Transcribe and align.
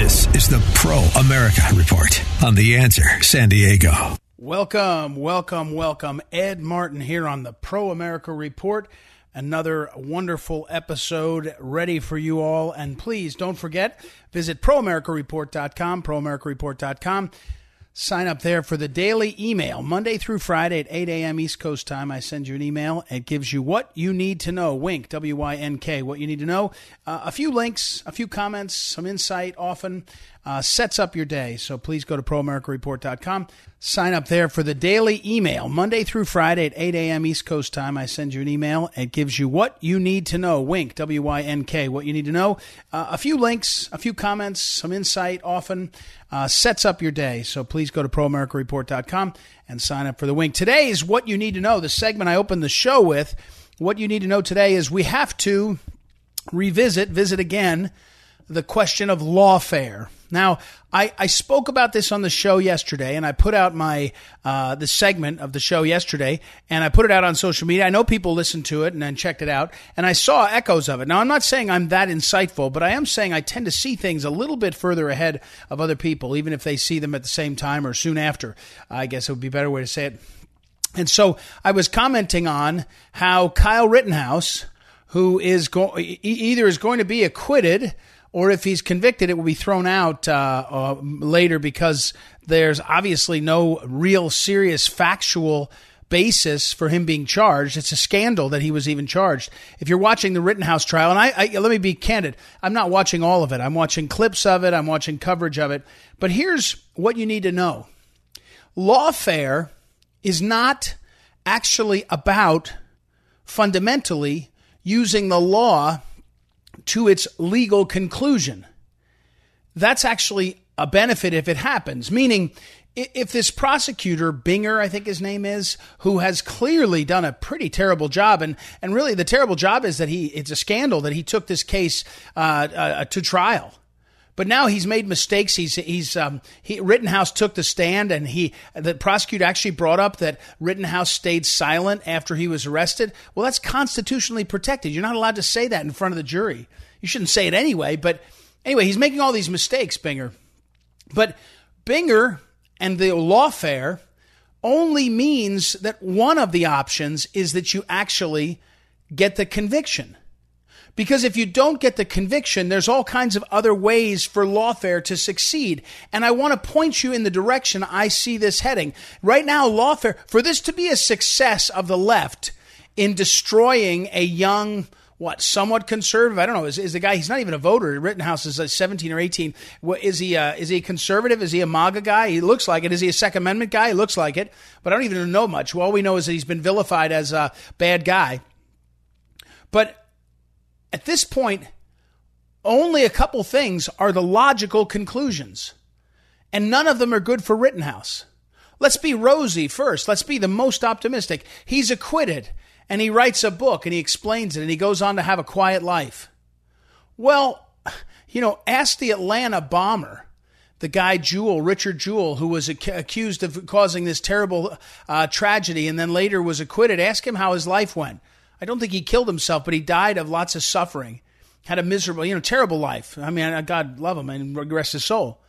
This 0.00 0.34
is 0.34 0.48
the 0.48 0.62
Pro 0.74 0.96
America 1.20 1.60
Report 1.74 2.24
on 2.42 2.54
The 2.54 2.74
Answer 2.74 3.22
San 3.22 3.50
Diego. 3.50 4.16
Welcome, 4.38 5.14
welcome, 5.14 5.74
welcome. 5.74 6.22
Ed 6.32 6.58
Martin 6.58 7.02
here 7.02 7.28
on 7.28 7.42
the 7.42 7.52
Pro 7.52 7.90
America 7.90 8.32
Report. 8.32 8.88
Another 9.34 9.90
wonderful 9.94 10.66
episode 10.70 11.54
ready 11.60 12.00
for 12.00 12.16
you 12.16 12.40
all. 12.40 12.72
And 12.72 12.98
please 12.98 13.34
don't 13.34 13.56
forget, 13.56 14.02
visit 14.32 14.62
proamericareport.com, 14.62 16.02
proamericareport.com. 16.02 17.30
Sign 18.02 18.28
up 18.28 18.40
there 18.40 18.62
for 18.62 18.78
the 18.78 18.88
daily 18.88 19.36
email, 19.38 19.82
Monday 19.82 20.16
through 20.16 20.38
Friday 20.38 20.80
at 20.80 20.86
8 20.88 21.10
a.m. 21.10 21.38
East 21.38 21.58
Coast 21.58 21.86
time. 21.86 22.10
I 22.10 22.20
send 22.20 22.48
you 22.48 22.54
an 22.54 22.62
email. 22.62 23.04
It 23.10 23.26
gives 23.26 23.52
you 23.52 23.60
what 23.60 23.90
you 23.92 24.14
need 24.14 24.40
to 24.40 24.52
know. 24.52 24.74
Wink, 24.74 25.10
W 25.10 25.36
Y 25.36 25.56
N 25.56 25.76
K, 25.76 26.00
what 26.00 26.18
you 26.18 26.26
need 26.26 26.38
to 26.38 26.46
know. 26.46 26.72
Uh, 27.06 27.20
a 27.24 27.30
few 27.30 27.52
links, 27.52 28.02
a 28.06 28.12
few 28.12 28.26
comments, 28.26 28.74
some 28.74 29.04
insight 29.04 29.54
often 29.58 30.06
uh, 30.44 30.62
sets 30.62 30.98
up 30.98 31.14
your 31.14 31.24
day. 31.24 31.56
So 31.56 31.76
please 31.76 32.04
go 32.04 32.16
to 32.16 32.22
proamericareport.com. 32.22 33.48
Sign 33.78 34.14
up 34.14 34.28
there 34.28 34.48
for 34.48 34.62
the 34.62 34.74
daily 34.74 35.22
email, 35.24 35.68
Monday 35.68 36.04
through 36.04 36.26
Friday 36.26 36.66
at 36.66 36.72
8 36.76 36.94
a.m. 36.94 37.24
East 37.24 37.46
Coast 37.46 37.72
time. 37.72 37.96
I 37.96 38.06
send 38.06 38.34
you 38.34 38.40
an 38.40 38.48
email. 38.48 38.90
It 38.96 39.12
gives 39.12 39.38
you 39.38 39.48
what 39.48 39.76
you 39.80 39.98
need 39.98 40.26
to 40.26 40.38
know. 40.38 40.60
Wink, 40.60 40.94
W 40.96 41.22
Y 41.22 41.42
N 41.42 41.64
K, 41.64 41.88
what 41.88 42.04
you 42.04 42.12
need 42.12 42.26
to 42.26 42.32
know. 42.32 42.58
Uh, 42.92 43.08
a 43.10 43.18
few 43.18 43.38
links, 43.38 43.88
a 43.92 43.98
few 43.98 44.12
comments, 44.12 44.60
some 44.60 44.92
insight 44.92 45.40
often 45.42 45.90
uh, 46.30 46.46
sets 46.48 46.84
up 46.84 47.00
your 47.00 47.12
day. 47.12 47.42
So 47.42 47.64
please 47.64 47.90
go 47.90 48.02
to 48.02 48.08
proamericareport.com 48.08 49.34
and 49.68 49.80
sign 49.80 50.06
up 50.06 50.18
for 50.18 50.26
the 50.26 50.34
wink. 50.34 50.54
Today 50.54 50.88
is 50.88 51.04
what 51.04 51.26
you 51.26 51.38
need 51.38 51.54
to 51.54 51.60
know. 51.60 51.80
The 51.80 51.88
segment 51.88 52.28
I 52.28 52.36
opened 52.36 52.62
the 52.62 52.68
show 52.68 53.00
with. 53.00 53.34
What 53.78 53.98
you 53.98 54.08
need 54.08 54.20
to 54.20 54.28
know 54.28 54.42
today 54.42 54.74
is 54.74 54.90
we 54.90 55.04
have 55.04 55.34
to 55.38 55.78
revisit, 56.52 57.08
visit 57.08 57.40
again, 57.40 57.90
the 58.50 58.62
question 58.64 59.08
of 59.10 59.20
lawfare. 59.20 60.08
Now, 60.32 60.58
I, 60.92 61.12
I 61.18 61.26
spoke 61.26 61.68
about 61.68 61.92
this 61.92 62.12
on 62.12 62.22
the 62.22 62.30
show 62.30 62.58
yesterday, 62.58 63.16
and 63.16 63.24
I 63.24 63.32
put 63.32 63.54
out 63.54 63.74
my 63.74 64.12
uh, 64.44 64.74
the 64.74 64.86
segment 64.86 65.40
of 65.40 65.52
the 65.52 65.60
show 65.60 65.84
yesterday, 65.84 66.40
and 66.68 66.82
I 66.82 66.88
put 66.88 67.04
it 67.04 67.10
out 67.12 67.22
on 67.22 67.36
social 67.36 67.66
media. 67.66 67.86
I 67.86 67.90
know 67.90 68.04
people 68.04 68.34
listened 68.34 68.66
to 68.66 68.84
it 68.84 68.92
and 68.92 69.02
then 69.02 69.14
checked 69.14 69.40
it 69.40 69.48
out, 69.48 69.72
and 69.96 70.04
I 70.04 70.12
saw 70.12 70.46
echoes 70.46 70.88
of 70.88 71.00
it. 71.00 71.08
Now, 71.08 71.20
I'm 71.20 71.28
not 71.28 71.44
saying 71.44 71.70
I'm 71.70 71.88
that 71.88 72.08
insightful, 72.08 72.72
but 72.72 72.82
I 72.82 72.90
am 72.90 73.06
saying 73.06 73.32
I 73.32 73.40
tend 73.40 73.66
to 73.66 73.72
see 73.72 73.94
things 73.94 74.24
a 74.24 74.30
little 74.30 74.56
bit 74.56 74.74
further 74.74 75.08
ahead 75.08 75.40
of 75.68 75.80
other 75.80 75.96
people, 75.96 76.36
even 76.36 76.52
if 76.52 76.64
they 76.64 76.76
see 76.76 76.98
them 76.98 77.14
at 77.14 77.22
the 77.22 77.28
same 77.28 77.54
time 77.54 77.86
or 77.86 77.94
soon 77.94 78.18
after. 78.18 78.56
I 78.88 79.06
guess 79.06 79.28
it 79.28 79.32
would 79.32 79.40
be 79.40 79.48
a 79.48 79.52
better 79.52 79.70
way 79.70 79.80
to 79.80 79.86
say 79.86 80.06
it. 80.06 80.20
And 80.96 81.08
so 81.08 81.38
I 81.64 81.70
was 81.70 81.86
commenting 81.86 82.48
on 82.48 82.84
how 83.12 83.48
Kyle 83.48 83.88
Rittenhouse, 83.88 84.66
who 85.08 85.38
is 85.38 85.68
go- 85.68 85.96
either 85.98 86.66
is 86.66 86.78
going 86.78 86.98
to 86.98 87.04
be 87.04 87.22
acquitted 87.22 87.94
or 88.32 88.50
if 88.50 88.64
he's 88.64 88.82
convicted, 88.82 89.30
it 89.30 89.36
will 89.36 89.44
be 89.44 89.54
thrown 89.54 89.86
out 89.86 90.28
uh, 90.28 90.64
uh, 90.70 90.96
later 91.02 91.58
because 91.58 92.12
there's 92.46 92.80
obviously 92.80 93.40
no 93.40 93.80
real 93.84 94.30
serious 94.30 94.86
factual 94.86 95.70
basis 96.10 96.72
for 96.72 96.88
him 96.88 97.04
being 97.04 97.24
charged. 97.24 97.76
It's 97.76 97.92
a 97.92 97.96
scandal 97.96 98.48
that 98.50 98.62
he 98.62 98.70
was 98.70 98.88
even 98.88 99.06
charged. 99.06 99.50
If 99.78 99.88
you're 99.88 99.98
watching 99.98 100.32
the 100.32 100.40
Rittenhouse 100.40 100.84
trial, 100.84 101.10
and 101.10 101.18
I, 101.18 101.32
I 101.36 101.58
let 101.58 101.70
me 101.70 101.78
be 101.78 101.94
candid, 101.94 102.36
I'm 102.62 102.72
not 102.72 102.90
watching 102.90 103.22
all 103.22 103.42
of 103.42 103.52
it. 103.52 103.60
I'm 103.60 103.74
watching 103.74 104.08
clips 104.08 104.44
of 104.44 104.64
it. 104.64 104.74
I'm 104.74 104.86
watching 104.86 105.18
coverage 105.18 105.58
of 105.58 105.70
it. 105.70 105.82
But 106.18 106.32
here's 106.32 106.82
what 106.94 107.16
you 107.16 107.26
need 107.26 107.44
to 107.44 107.52
know: 107.52 107.86
lawfare 108.76 109.70
is 110.22 110.42
not 110.42 110.96
actually 111.46 112.04
about 112.10 112.74
fundamentally 113.44 114.50
using 114.82 115.28
the 115.28 115.40
law 115.40 116.00
to 116.90 117.08
its 117.08 117.26
legal 117.38 117.86
conclusion. 117.86 118.66
That's 119.76 120.04
actually 120.04 120.60
a 120.76 120.86
benefit 120.86 121.32
if 121.32 121.46
it 121.46 121.56
happens, 121.56 122.10
meaning 122.10 122.50
if 122.96 123.30
this 123.30 123.50
prosecutor, 123.50 124.32
Binger, 124.32 124.80
I 124.80 124.88
think 124.88 125.06
his 125.06 125.20
name 125.20 125.44
is, 125.44 125.76
who 125.98 126.18
has 126.18 126.42
clearly 126.42 127.04
done 127.04 127.24
a 127.24 127.32
pretty 127.32 127.70
terrible 127.70 128.08
job, 128.08 128.42
and, 128.42 128.56
and 128.82 128.92
really 128.92 129.14
the 129.14 129.24
terrible 129.24 129.54
job 129.54 129.84
is 129.84 129.98
that 129.98 130.08
he, 130.08 130.26
it's 130.26 130.50
a 130.50 130.56
scandal 130.56 131.00
that 131.02 131.12
he 131.12 131.22
took 131.22 131.46
this 131.46 131.62
case 131.62 132.02
uh, 132.34 132.68
uh, 132.74 133.04
to 133.04 133.22
trial. 133.22 133.74
But 134.40 134.46
now 134.46 134.68
he's 134.68 134.86
made 134.86 135.06
mistakes. 135.06 135.54
He's 135.54 135.74
he's 135.74 136.16
um, 136.16 136.40
he, 136.62 136.80
Rittenhouse 136.80 137.30
took 137.30 137.52
the 137.52 137.62
stand, 137.62 138.10
and 138.10 138.26
he 138.26 138.54
the 138.74 138.94
prosecutor 138.94 139.44
actually 139.44 139.72
brought 139.72 140.00
up 140.00 140.16
that 140.16 140.40
Rittenhouse 140.58 141.10
stayed 141.10 141.44
silent 141.44 142.00
after 142.06 142.36
he 142.36 142.48
was 142.48 142.64
arrested. 142.64 143.12
Well, 143.34 143.44
that's 143.44 143.58
constitutionally 143.58 144.44
protected. 144.44 144.92
You're 144.92 145.02
not 145.02 145.14
allowed 145.14 145.36
to 145.36 145.42
say 145.42 145.68
that 145.68 145.84
in 145.84 145.90
front 145.90 146.12
of 146.12 146.16
the 146.16 146.22
jury. 146.22 146.68
You 147.02 147.06
shouldn't 147.06 147.28
say 147.28 147.48
it 147.48 147.52
anyway. 147.52 147.96
But 147.96 148.22
anyway, 148.64 148.86
he's 148.86 148.96
making 148.96 149.20
all 149.20 149.32
these 149.32 149.50
mistakes, 149.50 149.98
Binger. 149.98 150.32
But 151.12 151.36
Binger 151.84 152.38
and 152.78 152.98
the 152.98 153.10
lawfare 153.10 154.00
only 154.64 155.10
means 155.10 155.74
that 155.74 156.02
one 156.02 156.38
of 156.38 156.52
the 156.52 156.64
options 156.64 157.28
is 157.34 157.52
that 157.52 157.74
you 157.74 157.84
actually 157.90 158.58
get 159.14 159.36
the 159.36 159.44
conviction. 159.44 160.16
Because 161.00 161.24
if 161.24 161.34
you 161.34 161.46
don't 161.46 161.80
get 161.80 161.96
the 161.96 162.04
conviction, 162.04 162.68
there's 162.68 162.86
all 162.86 163.04
kinds 163.04 163.34
of 163.34 163.42
other 163.50 163.72
ways 163.72 164.26
for 164.26 164.44
lawfare 164.44 165.02
to 165.04 165.16
succeed. 165.16 165.80
And 166.12 166.26
I 166.26 166.30
want 166.30 166.52
to 166.52 166.70
point 166.70 167.02
you 167.02 167.10
in 167.10 167.22
the 167.22 167.30
direction 167.30 167.82
I 167.82 168.08
see 168.08 168.36
this 168.36 168.60
heading. 168.60 168.92
Right 169.22 169.46
now, 169.46 169.66
lawfare, 169.66 170.16
for 170.26 170.42
this 170.42 170.60
to 170.60 170.74
be 170.74 170.88
a 170.88 170.96
success 170.96 171.70
of 171.70 171.86
the 171.86 171.96
left 171.96 172.52
in 172.98 173.14
destroying 173.14 174.10
a 174.12 174.22
young, 174.22 174.88
what, 175.16 175.40
somewhat 175.40 175.86
conservative? 175.86 176.38
I 176.38 176.44
don't 176.44 176.54
know. 176.54 176.66
Is, 176.66 176.76
is 176.76 176.92
the 176.92 177.00
guy, 177.00 177.16
he's 177.16 177.30
not 177.30 177.40
even 177.40 177.54
a 177.54 177.58
voter. 177.58 177.98
Rittenhouse 177.98 178.44
is 178.44 178.58
a 178.58 178.68
17 178.68 179.10
or 179.10 179.18
18. 179.18 179.54
What, 179.80 180.04
is 180.04 180.18
he, 180.18 180.36
uh, 180.36 180.54
is 180.56 180.68
he 180.68 180.76
a 180.76 180.80
conservative? 180.82 181.42
Is 181.42 181.52
he 181.52 181.62
a 181.62 181.66
MAGA 181.66 182.02
guy? 182.02 182.28
He 182.28 182.42
looks 182.42 182.68
like 182.68 182.84
it. 182.84 182.92
Is 182.92 183.00
he 183.00 183.08
a 183.08 183.14
Second 183.14 183.44
Amendment 183.44 183.70
guy? 183.70 183.88
He 183.88 183.94
looks 183.94 184.18
like 184.18 184.36
it. 184.36 184.52
But 184.82 184.92
I 184.92 184.96
don't 184.96 185.06
even 185.06 185.32
know 185.32 185.48
much. 185.48 185.74
All 185.74 185.92
we 185.92 186.02
know 186.02 186.18
is 186.18 186.26
that 186.26 186.32
he's 186.32 186.44
been 186.44 186.60
vilified 186.60 187.10
as 187.10 187.32
a 187.32 187.54
bad 187.78 188.04
guy. 188.04 188.42
But 189.70 189.99
at 190.92 191.04
this 191.04 191.24
point, 191.24 191.66
only 192.64 193.04
a 193.04 193.10
couple 193.10 193.42
things 193.42 193.88
are 193.98 194.12
the 194.12 194.22
logical 194.22 194.86
conclusions, 194.86 195.74
and 196.52 196.70
none 196.70 196.86
of 196.86 196.98
them 196.98 197.14
are 197.14 197.20
good 197.20 197.42
for 197.42 197.56
Rittenhouse. 197.56 198.26
Let's 198.78 198.96
be 198.96 199.14
rosy 199.14 199.68
first. 199.68 200.08
Let's 200.08 200.22
be 200.22 200.38
the 200.38 200.48
most 200.48 200.84
optimistic. 200.84 201.44
He's 201.64 201.90
acquitted, 201.90 202.50
and 202.88 203.00
he 203.00 203.10
writes 203.10 203.44
a 203.44 203.50
book, 203.50 203.86
and 203.86 203.92
he 203.92 203.98
explains 203.98 204.56
it, 204.56 204.62
and 204.62 204.70
he 204.70 204.76
goes 204.76 205.02
on 205.02 205.16
to 205.16 205.22
have 205.22 205.38
a 205.38 205.44
quiet 205.44 205.82
life. 205.82 206.28
Well, 207.16 207.68
you 208.28 208.40
know, 208.40 208.60
ask 208.66 208.98
the 208.98 209.10
Atlanta 209.10 209.60
bomber 209.60 210.26
the 210.80 210.88
guy 210.88 211.18
Jewell, 211.18 211.60
Richard 211.60 211.98
Jewell, 211.98 212.36
who 212.36 212.48
was 212.48 212.68
ac- 212.68 212.90
accused 212.90 213.42
of 213.42 213.66
causing 213.66 214.04
this 214.04 214.20
terrible 214.20 214.76
uh, 215.08 215.26
tragedy 215.26 215.86
and 215.86 215.98
then 215.98 216.12
later 216.12 216.42
was 216.42 216.58
acquitted. 216.58 216.98
Ask 216.98 217.26
him 217.26 217.34
how 217.34 217.52
his 217.52 217.66
life 217.66 217.94
went. 217.94 218.20
I 218.60 218.66
don't 218.66 218.78
think 218.78 218.92
he 218.92 219.02
killed 219.02 219.26
himself, 219.26 219.64
but 219.64 219.74
he 219.74 219.80
died 219.80 220.18
of 220.18 220.28
lots 220.28 220.54
of 220.54 220.62
suffering. 220.62 221.20
Had 221.66 221.78
a 221.78 221.82
miserable, 221.82 222.24
you 222.24 222.34
know, 222.34 222.40
terrible 222.40 222.78
life. 222.78 223.16
I 223.18 223.30
mean, 223.30 223.64
God 223.64 224.00
love 224.00 224.18
him 224.18 224.30
and 224.30 224.72
rest 224.72 224.92
his 224.92 225.04
soul. 225.04 225.40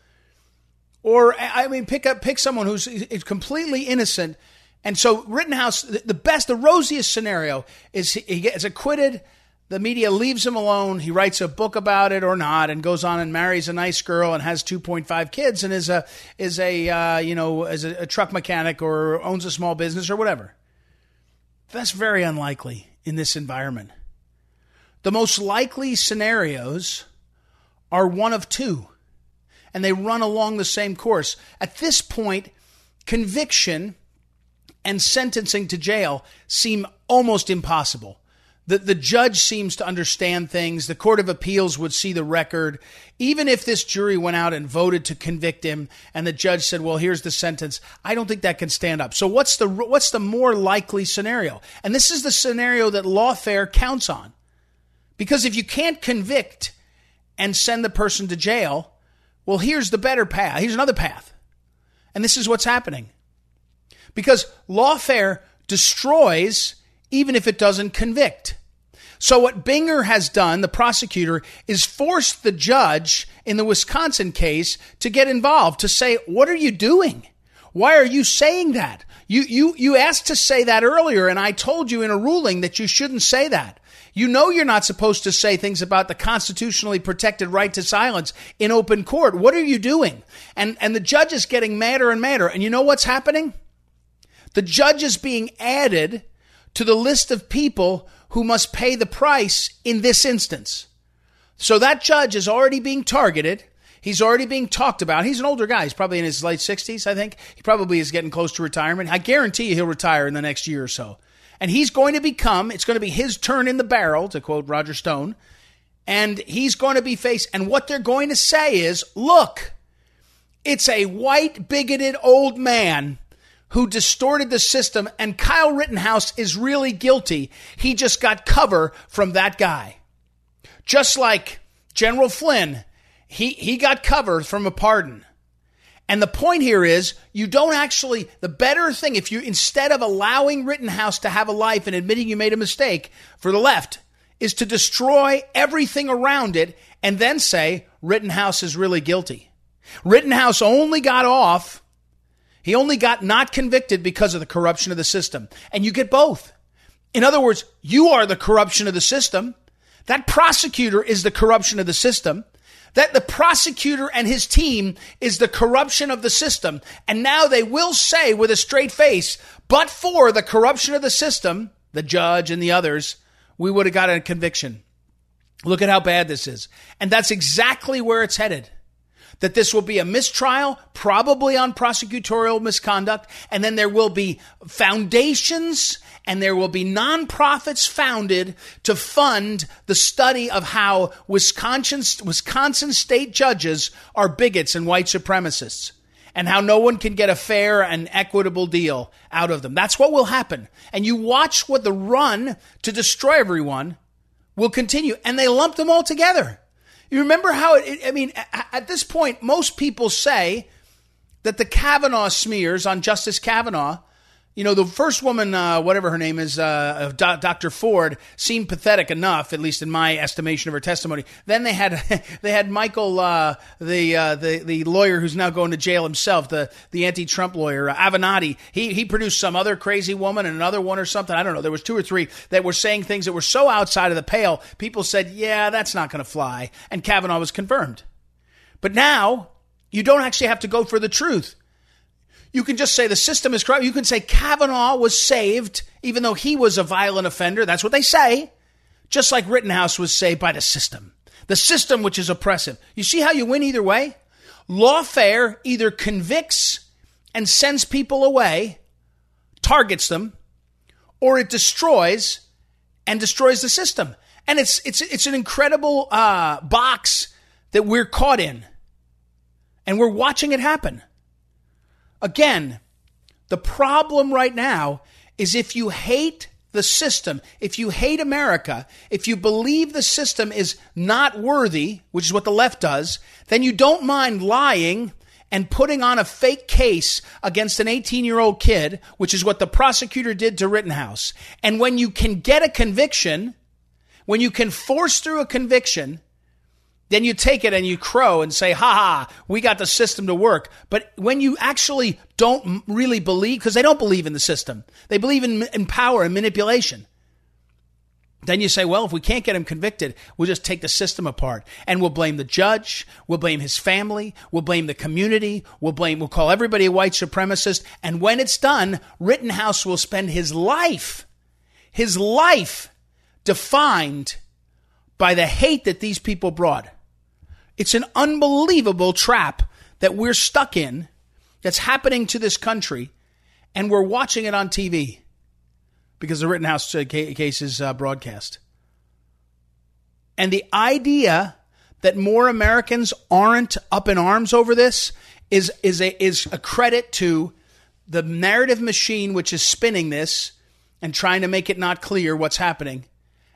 Or 1.03 1.35
I 1.39 1.67
mean, 1.67 1.85
pick 1.85 2.05
up 2.05 2.21
pick 2.21 2.37
someone 2.37 2.67
who's 2.67 2.87
completely 3.25 3.83
innocent. 3.83 4.37
And 4.83 4.97
so 4.97 5.23
Rittenhouse, 5.23 5.81
the 5.81 6.13
best, 6.13 6.47
the 6.47 6.55
rosiest 6.55 7.11
scenario 7.11 7.65
is 7.91 8.13
he 8.13 8.41
gets 8.41 8.63
acquitted. 8.63 9.21
The 9.69 9.79
media 9.79 10.11
leaves 10.11 10.45
him 10.45 10.55
alone. 10.55 10.99
He 10.99 11.11
writes 11.11 11.39
a 11.39 11.47
book 11.47 11.75
about 11.75 12.11
it 12.11 12.23
or 12.23 12.35
not, 12.35 12.69
and 12.69 12.83
goes 12.83 13.03
on 13.03 13.19
and 13.19 13.31
marries 13.31 13.69
a 13.69 13.73
nice 13.73 14.01
girl 14.01 14.33
and 14.33 14.43
has 14.43 14.63
2.5 14.63 15.31
kids 15.31 15.63
and 15.63 15.71
is 15.71 15.89
a 15.89 16.05
is 16.37 16.59
a 16.59 16.89
uh, 16.89 17.17
you 17.19 17.35
know 17.35 17.63
as 17.63 17.83
a, 17.83 18.01
a 18.01 18.05
truck 18.05 18.31
mechanic 18.31 18.81
or 18.81 19.21
owns 19.23 19.45
a 19.45 19.51
small 19.51 19.73
business 19.73 20.09
or 20.09 20.15
whatever. 20.17 20.53
That's 21.71 21.91
very 21.91 22.21
unlikely 22.21 22.90
in 23.03 23.15
this 23.15 23.35
environment. 23.35 23.91
The 25.03 25.11
most 25.11 25.39
likely 25.39 25.95
scenarios 25.95 27.05
are 27.91 28.07
one 28.07 28.33
of 28.33 28.47
two, 28.47 28.87
and 29.73 29.83
they 29.83 29.93
run 29.93 30.21
along 30.21 30.57
the 30.57 30.65
same 30.65 30.95
course. 30.95 31.35
At 31.59 31.77
this 31.77 32.01
point, 32.01 32.49
conviction 33.05 33.95
and 34.85 35.01
sentencing 35.01 35.67
to 35.67 35.77
jail 35.77 36.23
seem 36.47 36.87
almost 37.07 37.49
impossible. 37.49 38.20
The, 38.71 38.77
the 38.77 38.95
judge 38.95 39.41
seems 39.41 39.75
to 39.75 39.85
understand 39.85 40.49
things. 40.49 40.87
The 40.87 40.95
Court 40.95 41.19
of 41.19 41.27
Appeals 41.27 41.77
would 41.77 41.93
see 41.93 42.13
the 42.13 42.23
record. 42.23 42.79
Even 43.19 43.49
if 43.49 43.65
this 43.65 43.83
jury 43.83 44.15
went 44.15 44.37
out 44.37 44.53
and 44.53 44.65
voted 44.65 45.03
to 45.05 45.15
convict 45.15 45.65
him 45.65 45.89
and 46.13 46.25
the 46.25 46.31
judge 46.31 46.63
said, 46.63 46.79
well, 46.79 46.95
here's 46.95 47.23
the 47.23 47.31
sentence, 47.31 47.81
I 48.05 48.15
don't 48.15 48.27
think 48.27 48.43
that 48.43 48.59
can 48.59 48.69
stand 48.69 49.01
up. 49.01 49.13
So 49.13 49.27
what's 49.27 49.57
the, 49.57 49.67
what's 49.67 50.11
the 50.11 50.21
more 50.21 50.55
likely 50.55 51.03
scenario? 51.03 51.59
And 51.83 51.93
this 51.93 52.11
is 52.11 52.23
the 52.23 52.31
scenario 52.31 52.89
that 52.91 53.03
lawfare 53.03 53.69
counts 53.69 54.09
on. 54.09 54.31
Because 55.17 55.43
if 55.43 55.53
you 55.53 55.65
can't 55.65 56.01
convict 56.01 56.71
and 57.37 57.57
send 57.57 57.83
the 57.83 57.89
person 57.89 58.29
to 58.29 58.37
jail, 58.37 58.93
well, 59.45 59.57
here's 59.57 59.89
the 59.89 59.97
better 59.97 60.25
path. 60.25 60.61
Here's 60.61 60.73
another 60.73 60.93
path. 60.93 61.33
And 62.15 62.23
this 62.23 62.37
is 62.37 62.47
what's 62.47 62.63
happening. 62.63 63.09
Because 64.15 64.45
lawfare 64.69 65.39
destroys 65.67 66.75
even 67.11 67.35
if 67.35 67.47
it 67.47 67.57
doesn't 67.57 67.89
convict. 67.89 68.55
So 69.21 69.37
what 69.37 69.63
Binger 69.63 70.05
has 70.05 70.29
done, 70.29 70.61
the 70.61 70.67
prosecutor, 70.67 71.43
is 71.67 71.85
forced 71.85 72.41
the 72.41 72.51
judge 72.51 73.27
in 73.45 73.57
the 73.57 73.63
Wisconsin 73.63 74.31
case 74.31 74.79
to 74.99 75.11
get 75.11 75.27
involved, 75.27 75.79
to 75.81 75.87
say, 75.87 76.17
what 76.25 76.49
are 76.49 76.55
you 76.55 76.71
doing? 76.71 77.27
Why 77.71 77.97
are 77.97 78.05
you 78.05 78.23
saying 78.23 78.71
that? 78.71 79.05
You, 79.27 79.43
you, 79.43 79.75
you 79.77 79.95
asked 79.95 80.25
to 80.25 80.35
say 80.35 80.63
that 80.63 80.83
earlier, 80.83 81.27
and 81.27 81.37
I 81.37 81.51
told 81.51 81.91
you 81.91 82.01
in 82.01 82.09
a 82.09 82.17
ruling 82.17 82.61
that 82.61 82.79
you 82.79 82.87
shouldn't 82.87 83.21
say 83.21 83.47
that. 83.47 83.79
You 84.15 84.27
know 84.27 84.49
you're 84.49 84.65
not 84.65 84.85
supposed 84.85 85.23
to 85.25 85.31
say 85.31 85.55
things 85.55 85.83
about 85.83 86.07
the 86.07 86.15
constitutionally 86.15 86.97
protected 86.97 87.49
right 87.49 87.71
to 87.75 87.83
silence 87.83 88.33
in 88.57 88.71
open 88.71 89.03
court. 89.03 89.35
What 89.35 89.53
are 89.53 89.63
you 89.63 89.77
doing? 89.77 90.23
And, 90.55 90.77
and 90.81 90.95
the 90.95 90.99
judge 90.99 91.31
is 91.31 91.45
getting 91.45 91.77
madder 91.77 92.09
and 92.09 92.21
madder. 92.21 92.47
And 92.47 92.63
you 92.63 92.71
know 92.71 92.81
what's 92.81 93.03
happening? 93.03 93.53
The 94.55 94.63
judge 94.63 95.03
is 95.03 95.17
being 95.17 95.51
added 95.59 96.23
to 96.73 96.83
the 96.83 96.95
list 96.95 97.29
of 97.29 97.49
people 97.49 98.09
who 98.31 98.43
must 98.43 98.73
pay 98.73 98.95
the 98.95 99.05
price 99.05 99.69
in 99.83 100.01
this 100.01 100.25
instance. 100.25 100.87
So 101.57 101.77
that 101.79 102.01
judge 102.01 102.35
is 102.35 102.47
already 102.47 102.79
being 102.79 103.03
targeted. 103.03 103.63
He's 103.99 104.21
already 104.21 104.45
being 104.45 104.67
talked 104.67 105.01
about. 105.01 105.25
He's 105.25 105.39
an 105.39 105.45
older 105.45 105.67
guy. 105.67 105.83
He's 105.83 105.93
probably 105.93 106.17
in 106.17 106.25
his 106.25 106.43
late 106.43 106.59
60s, 106.59 107.05
I 107.05 107.13
think. 107.13 107.35
He 107.55 107.61
probably 107.61 107.99
is 107.99 108.09
getting 108.09 108.31
close 108.31 108.51
to 108.53 108.63
retirement. 108.63 109.11
I 109.11 109.17
guarantee 109.17 109.65
you 109.65 109.75
he'll 109.75 109.85
retire 109.85 110.27
in 110.27 110.33
the 110.33 110.41
next 110.41 110.65
year 110.65 110.83
or 110.83 110.87
so. 110.87 111.17
And 111.59 111.69
he's 111.69 111.91
going 111.91 112.15
to 112.15 112.21
become, 112.21 112.71
it's 112.71 112.85
going 112.85 112.95
to 112.95 113.01
be 113.01 113.09
his 113.09 113.37
turn 113.37 113.67
in 113.67 113.77
the 113.77 113.83
barrel, 113.83 114.27
to 114.29 114.41
quote 114.41 114.67
Roger 114.67 114.93
Stone. 114.93 115.35
And 116.07 116.39
he's 116.39 116.75
going 116.75 116.95
to 116.95 117.01
be 117.01 117.15
faced, 117.15 117.49
and 117.53 117.67
what 117.67 117.87
they're 117.87 117.99
going 117.99 118.29
to 118.29 118.35
say 118.35 118.79
is 118.79 119.05
look, 119.13 119.73
it's 120.65 120.89
a 120.89 121.05
white, 121.05 121.69
bigoted 121.69 122.15
old 122.23 122.57
man 122.57 123.19
who 123.71 123.87
distorted 123.87 124.49
the 124.49 124.59
system, 124.59 125.09
and 125.17 125.37
Kyle 125.37 125.73
Rittenhouse 125.73 126.37
is 126.37 126.57
really 126.57 126.91
guilty. 126.91 127.51
He 127.77 127.93
just 127.93 128.21
got 128.21 128.45
cover 128.45 128.93
from 129.07 129.31
that 129.31 129.57
guy. 129.57 129.97
Just 130.85 131.17
like 131.17 131.59
General 131.93 132.29
Flynn, 132.29 132.83
he, 133.27 133.49
he 133.51 133.77
got 133.77 134.03
cover 134.03 134.41
from 134.41 134.65
a 134.65 134.71
pardon. 134.71 135.25
And 136.09 136.21
the 136.21 136.27
point 136.27 136.63
here 136.63 136.83
is 136.83 137.13
you 137.31 137.47
don't 137.47 137.73
actually, 137.73 138.27
the 138.41 138.49
better 138.49 138.91
thing, 138.91 139.15
if 139.15 139.31
you, 139.31 139.39
instead 139.39 139.93
of 139.93 140.01
allowing 140.01 140.65
Rittenhouse 140.65 141.19
to 141.19 141.29
have 141.29 141.47
a 141.47 141.53
life 141.53 141.87
and 141.87 141.95
admitting 141.95 142.27
you 142.27 142.35
made 142.35 142.51
a 142.51 142.57
mistake 142.57 143.11
for 143.37 143.53
the 143.53 143.57
left, 143.57 143.99
is 144.41 144.53
to 144.55 144.65
destroy 144.65 145.41
everything 145.55 146.09
around 146.09 146.57
it 146.57 146.77
and 147.01 147.19
then 147.19 147.39
say 147.39 147.85
Rittenhouse 148.01 148.63
is 148.63 148.75
really 148.75 148.99
guilty. 148.99 149.49
Rittenhouse 150.03 150.61
only 150.61 150.99
got 150.99 151.23
off 151.23 151.80
he 152.61 152.75
only 152.75 152.97
got 152.97 153.23
not 153.23 153.51
convicted 153.51 154.03
because 154.03 154.33
of 154.33 154.39
the 154.39 154.45
corruption 154.45 154.91
of 154.91 154.97
the 154.97 155.03
system. 155.03 155.49
And 155.71 155.83
you 155.83 155.91
get 155.91 156.11
both. 156.11 156.53
In 157.13 157.23
other 157.23 157.41
words, 157.41 157.65
you 157.81 158.07
are 158.07 158.25
the 158.25 158.35
corruption 158.35 158.87
of 158.87 158.93
the 158.93 159.01
system. 159.01 159.55
That 160.05 160.27
prosecutor 160.27 161.01
is 161.01 161.23
the 161.23 161.31
corruption 161.31 161.79
of 161.79 161.85
the 161.85 161.93
system. 161.93 162.45
That 162.93 163.13
the 163.13 163.21
prosecutor 163.21 164.09
and 164.13 164.27
his 164.27 164.45
team 164.45 164.95
is 165.19 165.37
the 165.37 165.47
corruption 165.47 166.11
of 166.11 166.21
the 166.21 166.29
system. 166.29 166.81
And 167.07 167.23
now 167.23 167.47
they 167.47 167.63
will 167.63 167.93
say 167.93 168.33
with 168.33 168.51
a 168.51 168.55
straight 168.55 168.91
face, 168.91 169.37
but 169.67 169.89
for 169.89 170.31
the 170.31 170.43
corruption 170.43 170.93
of 170.93 171.01
the 171.01 171.09
system, 171.09 171.71
the 171.93 172.03
judge 172.03 172.51
and 172.51 172.61
the 172.61 172.71
others, 172.71 173.17
we 173.57 173.71
would 173.71 173.85
have 173.85 173.93
got 173.93 174.09
a 174.09 174.19
conviction. 174.19 174.83
Look 175.63 175.81
at 175.81 175.89
how 175.89 175.99
bad 175.99 176.27
this 176.27 176.47
is. 176.47 176.67
And 176.99 177.09
that's 177.09 177.31
exactly 177.31 178.01
where 178.01 178.23
it's 178.23 178.37
headed 178.37 178.69
that 179.41 179.53
this 179.53 179.73
will 179.73 179.81
be 179.81 179.99
a 179.99 180.05
mistrial, 180.05 180.79
probably 180.93 181.57
on 181.57 181.73
prosecutorial 181.73 182.61
misconduct, 182.61 183.29
and 183.51 183.63
then 183.63 183.75
there 183.75 183.89
will 183.89 184.09
be 184.09 184.39
foundations 184.65 185.99
and 186.25 186.41
there 186.41 186.55
will 186.55 186.67
be 186.67 186.85
nonprofits 186.85 187.89
founded 187.89 188.55
to 188.83 188.95
fund 188.95 189.65
the 189.87 189.95
study 189.95 190.49
of 190.49 190.63
how 190.63 191.11
Wisconsin, 191.27 192.03
Wisconsin 192.25 192.93
state 192.93 193.33
judges 193.33 193.91
are 194.15 194.29
bigots 194.29 194.75
and 194.75 194.85
white 194.85 195.07
supremacists 195.07 195.91
and 196.33 196.47
how 196.47 196.61
no 196.61 196.79
one 196.79 196.97
can 196.97 197.15
get 197.15 197.29
a 197.29 197.35
fair 197.35 197.83
and 197.83 198.07
equitable 198.11 198.67
deal 198.67 199.11
out 199.31 199.51
of 199.51 199.61
them. 199.61 199.73
That's 199.73 199.99
what 199.99 200.11
will 200.11 200.25
happen. 200.25 200.67
And 200.93 201.05
you 201.05 201.15
watch 201.15 201.67
what 201.67 201.83
the 201.83 201.91
run 201.91 202.55
to 202.83 202.91
destroy 202.91 203.39
everyone 203.39 203.97
will 204.55 204.69
continue. 204.69 205.15
And 205.25 205.37
they 205.37 205.47
lump 205.47 205.75
them 205.75 205.89
all 205.89 206.03
together. 206.03 206.60
You 207.11 207.19
remember 207.19 207.51
how 207.51 207.75
it, 207.75 207.99
I 208.05 208.11
mean, 208.11 208.31
at 208.71 208.87
this 208.87 209.03
point, 209.03 209.43
most 209.43 209.77
people 209.77 210.09
say 210.09 210.69
that 211.43 211.57
the 211.57 211.65
Kavanaugh 211.65 212.29
smears 212.29 212.85
on 212.85 213.01
Justice 213.01 213.37
Kavanaugh 213.37 213.99
you 214.53 214.65
know, 214.65 214.73
the 214.73 214.85
first 214.85 215.23
woman, 215.23 215.53
uh, 215.53 215.81
whatever 215.81 216.11
her 216.11 216.17
name 216.17 216.37
is, 216.37 216.59
uh, 216.59 217.13
Dr. 217.15 217.69
Ford, 217.69 218.17
seemed 218.35 218.67
pathetic 218.67 219.09
enough, 219.09 219.53
at 219.53 219.61
least 219.61 219.81
in 219.81 219.89
my 219.89 220.17
estimation 220.17 220.67
of 220.67 220.73
her 220.73 220.81
testimony. 220.81 221.23
Then 221.45 221.63
they 221.63 221.71
had 221.71 222.23
they 222.41 222.51
had 222.51 222.69
Michael, 222.69 223.19
uh, 223.19 223.55
the 223.79 224.15
uh, 224.15 224.35
the 224.35 224.57
the 224.59 224.83
lawyer 224.83 225.21
who's 225.21 225.37
now 225.37 225.51
going 225.51 225.71
to 225.71 225.77
jail 225.77 226.03
himself, 226.03 226.49
the 226.49 226.69
the 226.91 227.05
anti-Trump 227.05 227.55
lawyer, 227.55 227.89
uh, 227.89 227.95
Avenatti. 227.95 228.57
He 228.73 228.93
he 228.93 229.05
produced 229.05 229.39
some 229.39 229.55
other 229.55 229.77
crazy 229.77 230.13
woman 230.13 230.45
and 230.45 230.55
another 230.55 230.81
one 230.81 230.99
or 230.99 231.05
something. 231.05 231.35
I 231.35 231.43
don't 231.43 231.53
know. 231.53 231.61
There 231.61 231.71
was 231.71 231.83
two 231.83 231.95
or 231.95 232.03
three 232.03 232.27
that 232.49 232.65
were 232.65 232.73
saying 232.73 233.03
things 233.03 233.25
that 233.25 233.33
were 233.33 233.41
so 233.41 233.69
outside 233.69 234.11
of 234.11 234.17
the 234.17 234.23
pale. 234.23 234.61
People 234.77 235.03
said, 235.03 235.29
"Yeah, 235.31 235.69
that's 235.69 235.95
not 235.95 236.09
going 236.09 236.23
to 236.23 236.29
fly," 236.29 236.71
and 236.89 237.03
Kavanaugh 237.03 237.39
was 237.39 237.51
confirmed. 237.51 238.03
But 238.81 238.93
now 238.93 239.49
you 239.91 240.03
don't 240.03 240.21
actually 240.21 240.47
have 240.47 240.59
to 240.59 240.67
go 240.67 240.83
for 240.83 240.99
the 240.99 241.09
truth. 241.09 241.55
You 242.53 242.63
can 242.63 242.77
just 242.77 242.95
say 242.95 243.07
the 243.07 243.15
system 243.15 243.53
is 243.53 243.63
corrupt. 243.63 243.85
You 243.85 243.93
can 243.93 244.03
say 244.03 244.19
Kavanaugh 244.19 244.97
was 244.97 245.21
saved, 245.21 245.83
even 246.03 246.23
though 246.23 246.33
he 246.33 246.55
was 246.55 246.77
a 246.77 246.83
violent 246.83 247.27
offender. 247.27 247.65
That's 247.65 247.83
what 247.83 247.93
they 247.93 248.01
say. 248.01 248.51
Just 249.09 249.31
like 249.31 249.47
Rittenhouse 249.47 249.97
was 249.97 250.13
saved 250.13 250.39
by 250.39 250.51
the 250.51 250.61
system. 250.61 251.13
The 251.47 251.55
system 251.55 252.03
which 252.03 252.19
is 252.19 252.29
oppressive. 252.29 252.77
You 252.95 253.03
see 253.03 253.21
how 253.21 253.31
you 253.31 253.45
win 253.45 253.63
either 253.63 253.83
way? 253.83 254.15
Lawfare 254.69 255.57
either 255.63 255.91
convicts 255.91 256.81
and 257.33 257.47
sends 257.47 257.85
people 257.85 258.23
away, 258.23 258.79
targets 259.61 260.07
them, 260.07 260.33
or 261.19 261.39
it 261.39 261.49
destroys 261.49 262.41
and 263.07 263.19
destroys 263.19 263.61
the 263.61 263.69
system. 263.69 264.15
And 264.47 264.59
it's 264.59 264.81
it's 264.85 265.01
it's 265.01 265.27
an 265.27 265.35
incredible 265.35 266.07
uh, 266.11 266.61
box 266.61 267.33
that 267.71 267.85
we're 267.85 268.05
caught 268.05 268.39
in, 268.39 268.65
and 269.85 269.99
we're 269.99 270.09
watching 270.09 270.51
it 270.51 270.59
happen. 270.59 271.01
Again, 272.21 272.79
the 273.49 273.57
problem 273.57 274.33
right 274.33 274.53
now 274.53 275.01
is 275.37 275.55
if 275.55 275.75
you 275.75 275.89
hate 275.89 276.49
the 276.71 276.83
system, 276.83 277.41
if 277.59 277.77
you 277.77 277.89
hate 277.89 278.19
America, 278.19 278.87
if 279.09 279.27
you 279.27 279.35
believe 279.35 279.91
the 279.91 280.01
system 280.01 280.51
is 280.51 280.77
not 280.95 281.39
worthy, 281.39 282.01
which 282.11 282.25
is 282.25 282.33
what 282.33 282.45
the 282.45 282.51
left 282.51 282.79
does, 282.81 283.19
then 283.47 283.63
you 283.63 283.73
don't 283.73 284.03
mind 284.03 284.41
lying 284.41 285.11
and 285.51 285.69
putting 285.69 286.01
on 286.01 286.17
a 286.17 286.23
fake 286.23 286.67
case 286.67 287.21
against 287.43 287.79
an 287.79 287.87
18 287.87 288.23
year 288.23 288.39
old 288.39 288.59
kid, 288.59 289.01
which 289.17 289.33
is 289.33 289.43
what 289.43 289.59
the 289.59 289.67
prosecutor 289.67 290.33
did 290.33 290.57
to 290.57 290.67
Rittenhouse. 290.67 291.33
And 291.61 291.79
when 291.79 291.97
you 291.97 292.09
can 292.09 292.39
get 292.39 292.63
a 292.63 292.69
conviction, 292.69 293.53
when 294.25 294.39
you 294.39 294.49
can 294.49 294.71
force 294.71 295.19
through 295.19 295.41
a 295.41 295.45
conviction, 295.45 296.21
then 297.11 297.25
you 297.25 297.33
take 297.33 297.65
it 297.65 297.73
and 297.73 297.85
you 297.85 297.97
crow 297.97 298.41
and 298.41 298.53
say, 298.53 298.71
ha 298.71 298.93
ha, 298.93 299.33
we 299.47 299.59
got 299.59 299.77
the 299.77 299.85
system 299.85 300.27
to 300.27 300.35
work. 300.35 300.71
But 300.89 301.11
when 301.17 301.41
you 301.41 301.57
actually 301.59 302.19
don't 302.37 302.83
really 302.87 303.19
believe, 303.19 303.59
because 303.59 303.73
they 303.73 303.81
don't 303.81 303.99
believe 303.99 304.25
in 304.25 304.33
the 304.33 304.39
system, 304.39 304.85
they 305.09 305.17
believe 305.17 305.43
in, 305.43 305.63
in 305.73 305.85
power 305.85 306.23
and 306.23 306.33
manipulation. 306.33 307.05
Then 308.43 308.61
you 308.61 308.69
say, 308.69 308.85
well, 308.85 309.05
if 309.05 309.11
we 309.11 309.19
can't 309.19 309.43
get 309.43 309.57
him 309.57 309.65
convicted, 309.65 310.15
we'll 310.37 310.47
just 310.47 310.63
take 310.63 310.79
the 310.81 310.87
system 310.87 311.27
apart 311.27 311.67
and 311.85 311.99
we'll 311.99 312.09
blame 312.09 312.37
the 312.37 312.43
judge. 312.43 313.05
We'll 313.27 313.37
blame 313.37 313.59
his 313.59 313.77
family. 313.77 314.33
We'll 314.51 314.63
blame 314.63 314.87
the 314.87 314.93
community. 314.93 315.65
We'll 315.81 315.91
blame, 315.91 316.19
we'll 316.19 316.29
call 316.29 316.49
everybody 316.49 316.85
a 316.85 316.91
white 316.91 317.11
supremacist. 317.11 317.83
And 318.01 318.21
when 318.21 318.39
it's 318.39 318.57
done, 318.57 319.01
Rittenhouse 319.19 319.85
will 319.85 319.97
spend 319.97 320.29
his 320.29 320.53
life, 320.53 321.27
his 321.91 322.17
life 322.17 322.89
defined 323.43 324.37
by 325.17 325.35
the 325.35 325.45
hate 325.45 325.83
that 325.83 325.99
these 325.99 326.17
people 326.17 326.51
brought. 326.51 326.87
It's 327.81 327.95
an 327.95 328.05
unbelievable 328.15 329.11
trap 329.11 329.63
that 330.01 330.13
we're 330.13 330.35
stuck 330.35 330.77
in 330.77 331.07
that's 331.63 331.79
happening 331.79 332.27
to 332.27 332.37
this 332.37 332.55
country, 332.55 333.09
and 333.73 333.89
we're 333.89 334.03
watching 334.03 334.45
it 334.45 334.53
on 334.53 334.69
TV. 334.69 335.21
because 336.19 336.41
the 336.41 336.47
Rittenhouse 336.47 336.93
uh, 336.93 337.05
case 337.07 337.59
is 337.59 337.81
uh, 337.81 337.95
broadcast. 337.95 338.59
And 340.37 340.53
the 340.53 340.63
idea 340.71 341.55
that 342.01 342.15
more 342.15 342.49
Americans 342.49 343.15
aren't 343.31 343.77
up 343.91 344.07
in 344.07 344.19
arms 344.19 344.53
over 344.53 344.75
this 344.75 345.11
is 345.49 345.71
is 345.81 346.01
a 346.01 346.23
is 346.23 346.47
a 346.51 346.59
credit 346.59 347.11
to 347.13 347.51
the 348.07 348.21
narrative 348.21 348.79
machine 348.79 349.33
which 349.33 349.51
is 349.53 349.65
spinning 349.65 350.11
this 350.11 350.51
and 351.01 351.15
trying 351.15 351.41
to 351.41 351.47
make 351.47 351.67
it 351.67 351.79
not 351.79 351.99
clear 351.99 352.35
what's 352.35 352.57
happening. 352.57 353.05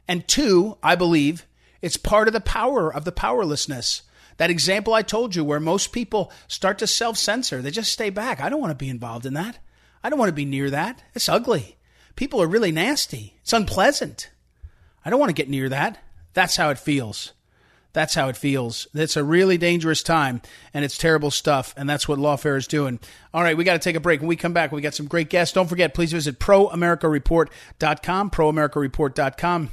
And 0.07 0.27
two, 0.27 0.79
I 0.81 0.95
believe, 0.95 1.45
it's 1.79 1.97
part 1.97 2.27
of 2.27 2.33
the 2.33 2.41
power 2.41 2.91
of 2.91 3.05
the 3.05 3.11
powerlessness. 3.11 4.01
That 4.37 4.49
example 4.49 4.93
I 4.93 5.01
told 5.01 5.35
you 5.35 5.43
where 5.43 5.59
most 5.59 5.91
people 5.91 6.31
start 6.47 6.79
to 6.79 6.87
self-censor, 6.87 7.61
they 7.61 7.71
just 7.71 7.91
stay 7.91 8.09
back. 8.09 8.41
I 8.41 8.49
don't 8.49 8.61
want 8.61 8.71
to 8.71 8.75
be 8.75 8.89
involved 8.89 9.25
in 9.25 9.33
that. 9.35 9.59
I 10.03 10.09
don't 10.09 10.19
want 10.19 10.29
to 10.29 10.33
be 10.33 10.45
near 10.45 10.69
that. 10.69 11.01
It's 11.13 11.29
ugly. 11.29 11.77
People 12.15 12.41
are 12.41 12.47
really 12.47 12.71
nasty. 12.71 13.37
It's 13.41 13.53
unpleasant. 13.53 14.29
I 15.03 15.09
don't 15.09 15.19
want 15.19 15.29
to 15.29 15.33
get 15.41 15.49
near 15.49 15.69
that. 15.69 15.99
That's 16.33 16.55
how 16.57 16.69
it 16.69 16.79
feels. 16.79 17.33
That's 17.93 18.13
how 18.13 18.27
it 18.27 18.35
feels. 18.35 18.87
It's 18.93 19.15
a 19.15 19.23
really 19.23 19.57
dangerous 19.57 20.03
time, 20.03 20.41
and 20.73 20.83
it's 20.83 20.97
terrible 20.97 21.31
stuff, 21.31 21.73
and 21.77 21.89
that's 21.89 22.09
what 22.09 22.19
Lawfare 22.19 22.57
is 22.57 22.67
doing. 22.67 22.99
All 23.33 23.41
right, 23.41 23.55
we 23.55 23.63
got 23.63 23.73
to 23.73 23.79
take 23.79 23.95
a 23.95 24.01
break. 24.01 24.19
When 24.19 24.27
we 24.27 24.35
come 24.35 24.51
back, 24.51 24.73
we 24.73 24.81
got 24.81 24.93
some 24.93 25.07
great 25.07 25.29
guests. 25.29 25.53
Don't 25.53 25.69
forget, 25.69 25.93
please 25.93 26.11
visit 26.11 26.37
proamericareport.com, 26.37 28.31
proamericareport.com, 28.31 29.69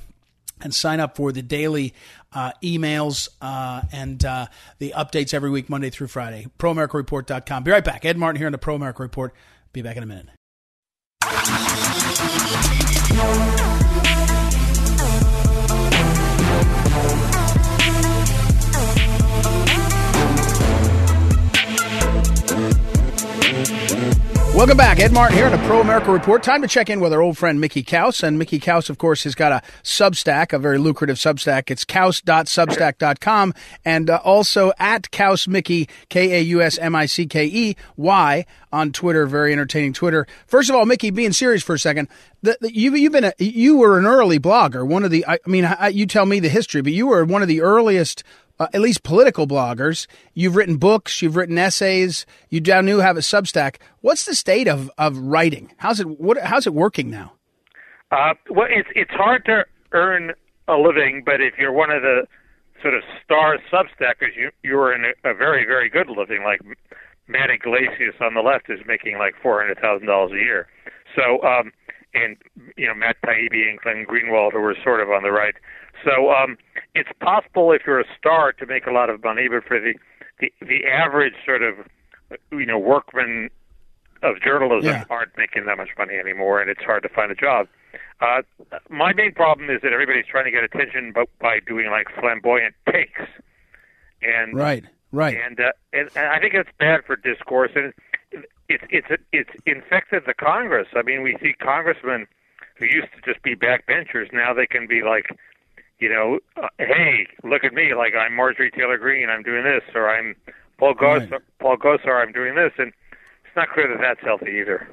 and 0.62 0.74
sign 0.74 1.00
up 1.00 1.16
for 1.16 1.32
the 1.32 1.42
daily 1.42 1.94
uh, 2.32 2.52
emails 2.62 3.28
uh, 3.40 3.82
and 3.92 4.24
uh, 4.24 4.46
the 4.78 4.92
updates 4.96 5.34
every 5.34 5.50
week, 5.50 5.68
Monday 5.68 5.90
through 5.90 6.08
Friday. 6.08 6.46
ProAmericaReport.com. 6.58 7.64
Be 7.64 7.70
right 7.70 7.84
back. 7.84 8.04
Ed 8.04 8.16
Martin 8.16 8.38
here 8.38 8.46
on 8.46 8.52
the 8.52 8.58
Pro 8.58 8.74
America 8.74 9.02
Report. 9.02 9.34
Be 9.72 9.82
back 9.82 9.96
in 9.96 10.02
a 10.02 10.06
minute. 10.06 10.28
Welcome 24.54 24.76
back. 24.76 25.00
Ed 25.00 25.14
Martin 25.14 25.38
here 25.38 25.46
on 25.46 25.52
the 25.52 25.66
Pro 25.66 25.80
America 25.80 26.12
Report. 26.12 26.42
Time 26.42 26.60
to 26.60 26.68
check 26.68 26.90
in 26.90 27.00
with 27.00 27.10
our 27.14 27.22
old 27.22 27.38
friend 27.38 27.58
Mickey 27.58 27.82
Kaus. 27.82 28.22
And 28.22 28.38
Mickey 28.38 28.60
Kaus, 28.60 28.90
of 28.90 28.98
course, 28.98 29.24
has 29.24 29.34
got 29.34 29.50
a 29.50 29.62
Substack, 29.82 30.52
a 30.52 30.58
very 30.58 30.76
lucrative 30.76 31.16
Substack. 31.16 31.70
It's 31.70 31.86
kaus.substack.com 31.86 33.54
and 33.86 34.10
uh, 34.10 34.20
also 34.22 34.74
at 34.78 35.10
Kaus 35.10 35.48
Mickey, 35.48 35.88
K 36.10 36.38
A 36.38 36.40
U 36.42 36.60
S 36.60 36.76
M 36.76 36.94
I 36.94 37.06
C 37.06 37.24
K 37.24 37.46
E 37.46 37.76
Y 37.96 38.44
on 38.70 38.92
Twitter. 38.92 39.24
Very 39.24 39.54
entertaining 39.54 39.94
Twitter. 39.94 40.26
First 40.46 40.68
of 40.68 40.76
all, 40.76 40.84
Mickey, 40.84 41.10
being 41.10 41.32
serious 41.32 41.62
for 41.62 41.74
a 41.74 41.78
second, 41.78 42.08
the, 42.42 42.58
the, 42.60 42.76
you, 42.76 42.94
you've 42.94 43.12
been 43.12 43.24
a, 43.24 43.32
you 43.38 43.78
were 43.78 43.98
an 43.98 44.04
early 44.04 44.38
blogger. 44.38 44.86
One 44.86 45.02
of 45.02 45.10
the, 45.10 45.24
I, 45.26 45.38
I 45.46 45.48
mean, 45.48 45.64
I, 45.64 45.88
you 45.88 46.04
tell 46.04 46.26
me 46.26 46.40
the 46.40 46.50
history, 46.50 46.82
but 46.82 46.92
you 46.92 47.06
were 47.06 47.24
one 47.24 47.40
of 47.40 47.48
the 47.48 47.62
earliest 47.62 48.22
uh, 48.58 48.68
at 48.72 48.80
least 48.80 49.02
political 49.02 49.46
bloggers. 49.46 50.06
You've 50.34 50.56
written 50.56 50.76
books, 50.76 51.22
you've 51.22 51.36
written 51.36 51.58
essays. 51.58 52.26
You 52.48 52.60
down 52.60 52.86
new 52.86 52.98
have 52.98 53.16
a 53.16 53.20
Substack. 53.20 53.76
What's 54.00 54.26
the 54.26 54.34
state 54.34 54.68
of, 54.68 54.90
of 54.98 55.18
writing? 55.18 55.72
How's 55.78 56.00
it 56.00 56.20
what, 56.20 56.38
how's 56.38 56.66
it 56.66 56.74
working 56.74 57.10
now? 57.10 57.32
Uh, 58.10 58.34
well, 58.50 58.68
it's 58.70 58.88
it's 58.94 59.10
hard 59.12 59.44
to 59.46 59.64
earn 59.92 60.32
a 60.68 60.76
living, 60.76 61.22
but 61.24 61.40
if 61.40 61.54
you're 61.58 61.72
one 61.72 61.90
of 61.90 62.02
the 62.02 62.26
sort 62.82 62.94
of 62.94 63.02
star 63.24 63.58
Substackers, 63.72 64.36
you 64.36 64.50
you're 64.62 64.94
in 64.94 65.04
a, 65.04 65.30
a 65.30 65.34
very 65.34 65.64
very 65.64 65.88
good 65.88 66.08
living. 66.08 66.42
Like 66.44 66.60
Matt 67.26 67.50
Yglesias 67.50 68.14
on 68.20 68.34
the 68.34 68.40
left 68.40 68.68
is 68.68 68.80
making 68.86 69.18
like 69.18 69.34
four 69.42 69.60
hundred 69.60 69.78
thousand 69.80 70.06
dollars 70.06 70.32
a 70.32 70.36
year. 70.36 70.66
So, 71.16 71.42
um, 71.42 71.72
and 72.14 72.36
you 72.76 72.86
know 72.86 72.94
Matt 72.94 73.16
Taibbi 73.24 73.68
and 73.68 73.80
Glenn 73.80 74.04
Greenwald, 74.06 74.52
who 74.52 74.60
were 74.60 74.76
sort 74.82 75.00
of 75.00 75.10
on 75.10 75.22
the 75.22 75.32
right. 75.32 75.54
So 76.04 76.30
um, 76.30 76.58
it's 76.94 77.10
possible 77.20 77.72
if 77.72 77.82
you're 77.86 78.00
a 78.00 78.16
star 78.18 78.52
to 78.52 78.66
make 78.66 78.86
a 78.86 78.90
lot 78.90 79.10
of 79.10 79.22
money, 79.22 79.48
but 79.48 79.64
for 79.64 79.80
the 79.80 79.94
the, 80.40 80.52
the 80.60 80.86
average 80.86 81.34
sort 81.44 81.62
of 81.62 81.74
you 82.50 82.66
know 82.66 82.78
workman 82.78 83.50
of 84.22 84.40
journalism 84.40 84.90
yeah. 84.90 85.04
aren't 85.10 85.36
making 85.36 85.66
that 85.66 85.76
much 85.76 85.90
money 85.98 86.14
anymore, 86.14 86.60
and 86.60 86.70
it's 86.70 86.82
hard 86.82 87.02
to 87.02 87.08
find 87.08 87.30
a 87.30 87.34
job. 87.34 87.66
Uh, 88.20 88.42
my 88.88 89.12
main 89.12 89.32
problem 89.32 89.68
is 89.68 89.82
that 89.82 89.92
everybody's 89.92 90.26
trying 90.26 90.44
to 90.44 90.50
get 90.50 90.62
attention 90.62 91.12
by, 91.12 91.24
by 91.40 91.58
doing 91.66 91.90
like 91.90 92.06
flamboyant 92.20 92.74
takes, 92.90 93.22
and 94.22 94.54
right, 94.54 94.84
right, 95.10 95.36
and, 95.36 95.58
uh, 95.60 95.72
and 95.92 96.08
and 96.14 96.26
I 96.26 96.38
think 96.38 96.54
it's 96.54 96.70
bad 96.78 97.04
for 97.06 97.16
discourse, 97.16 97.72
and 97.74 97.92
it's 98.68 98.84
it's 98.90 99.22
it's 99.32 99.50
infected 99.66 100.22
the 100.26 100.34
Congress. 100.34 100.88
I 100.94 101.02
mean, 101.02 101.22
we 101.22 101.36
see 101.42 101.54
congressmen 101.54 102.26
who 102.76 102.86
used 102.86 103.08
to 103.14 103.32
just 103.32 103.42
be 103.42 103.54
backbenchers 103.54 104.32
now 104.32 104.54
they 104.54 104.66
can 104.66 104.86
be 104.86 105.02
like 105.02 105.36
you 106.02 106.08
know, 106.08 106.40
uh, 106.60 106.68
hey, 106.78 107.28
look 107.44 107.62
at 107.62 107.72
me, 107.72 107.94
like 107.94 108.14
I'm 108.18 108.34
Marjorie 108.34 108.72
Taylor 108.72 108.98
Greene, 108.98 109.30
I'm 109.30 109.44
doing 109.44 109.62
this, 109.62 109.82
or 109.94 110.10
I'm 110.10 110.34
Paul 110.76 110.94
Gosar, 110.94 111.30
right. 111.30 111.40
Paul 111.60 111.76
Gosar, 111.76 112.20
I'm 112.20 112.32
doing 112.32 112.56
this, 112.56 112.72
and 112.76 112.88
it's 112.88 113.56
not 113.56 113.68
clear 113.70 113.86
that 113.86 114.00
that's 114.00 114.20
healthy 114.20 114.50
either. 114.60 114.88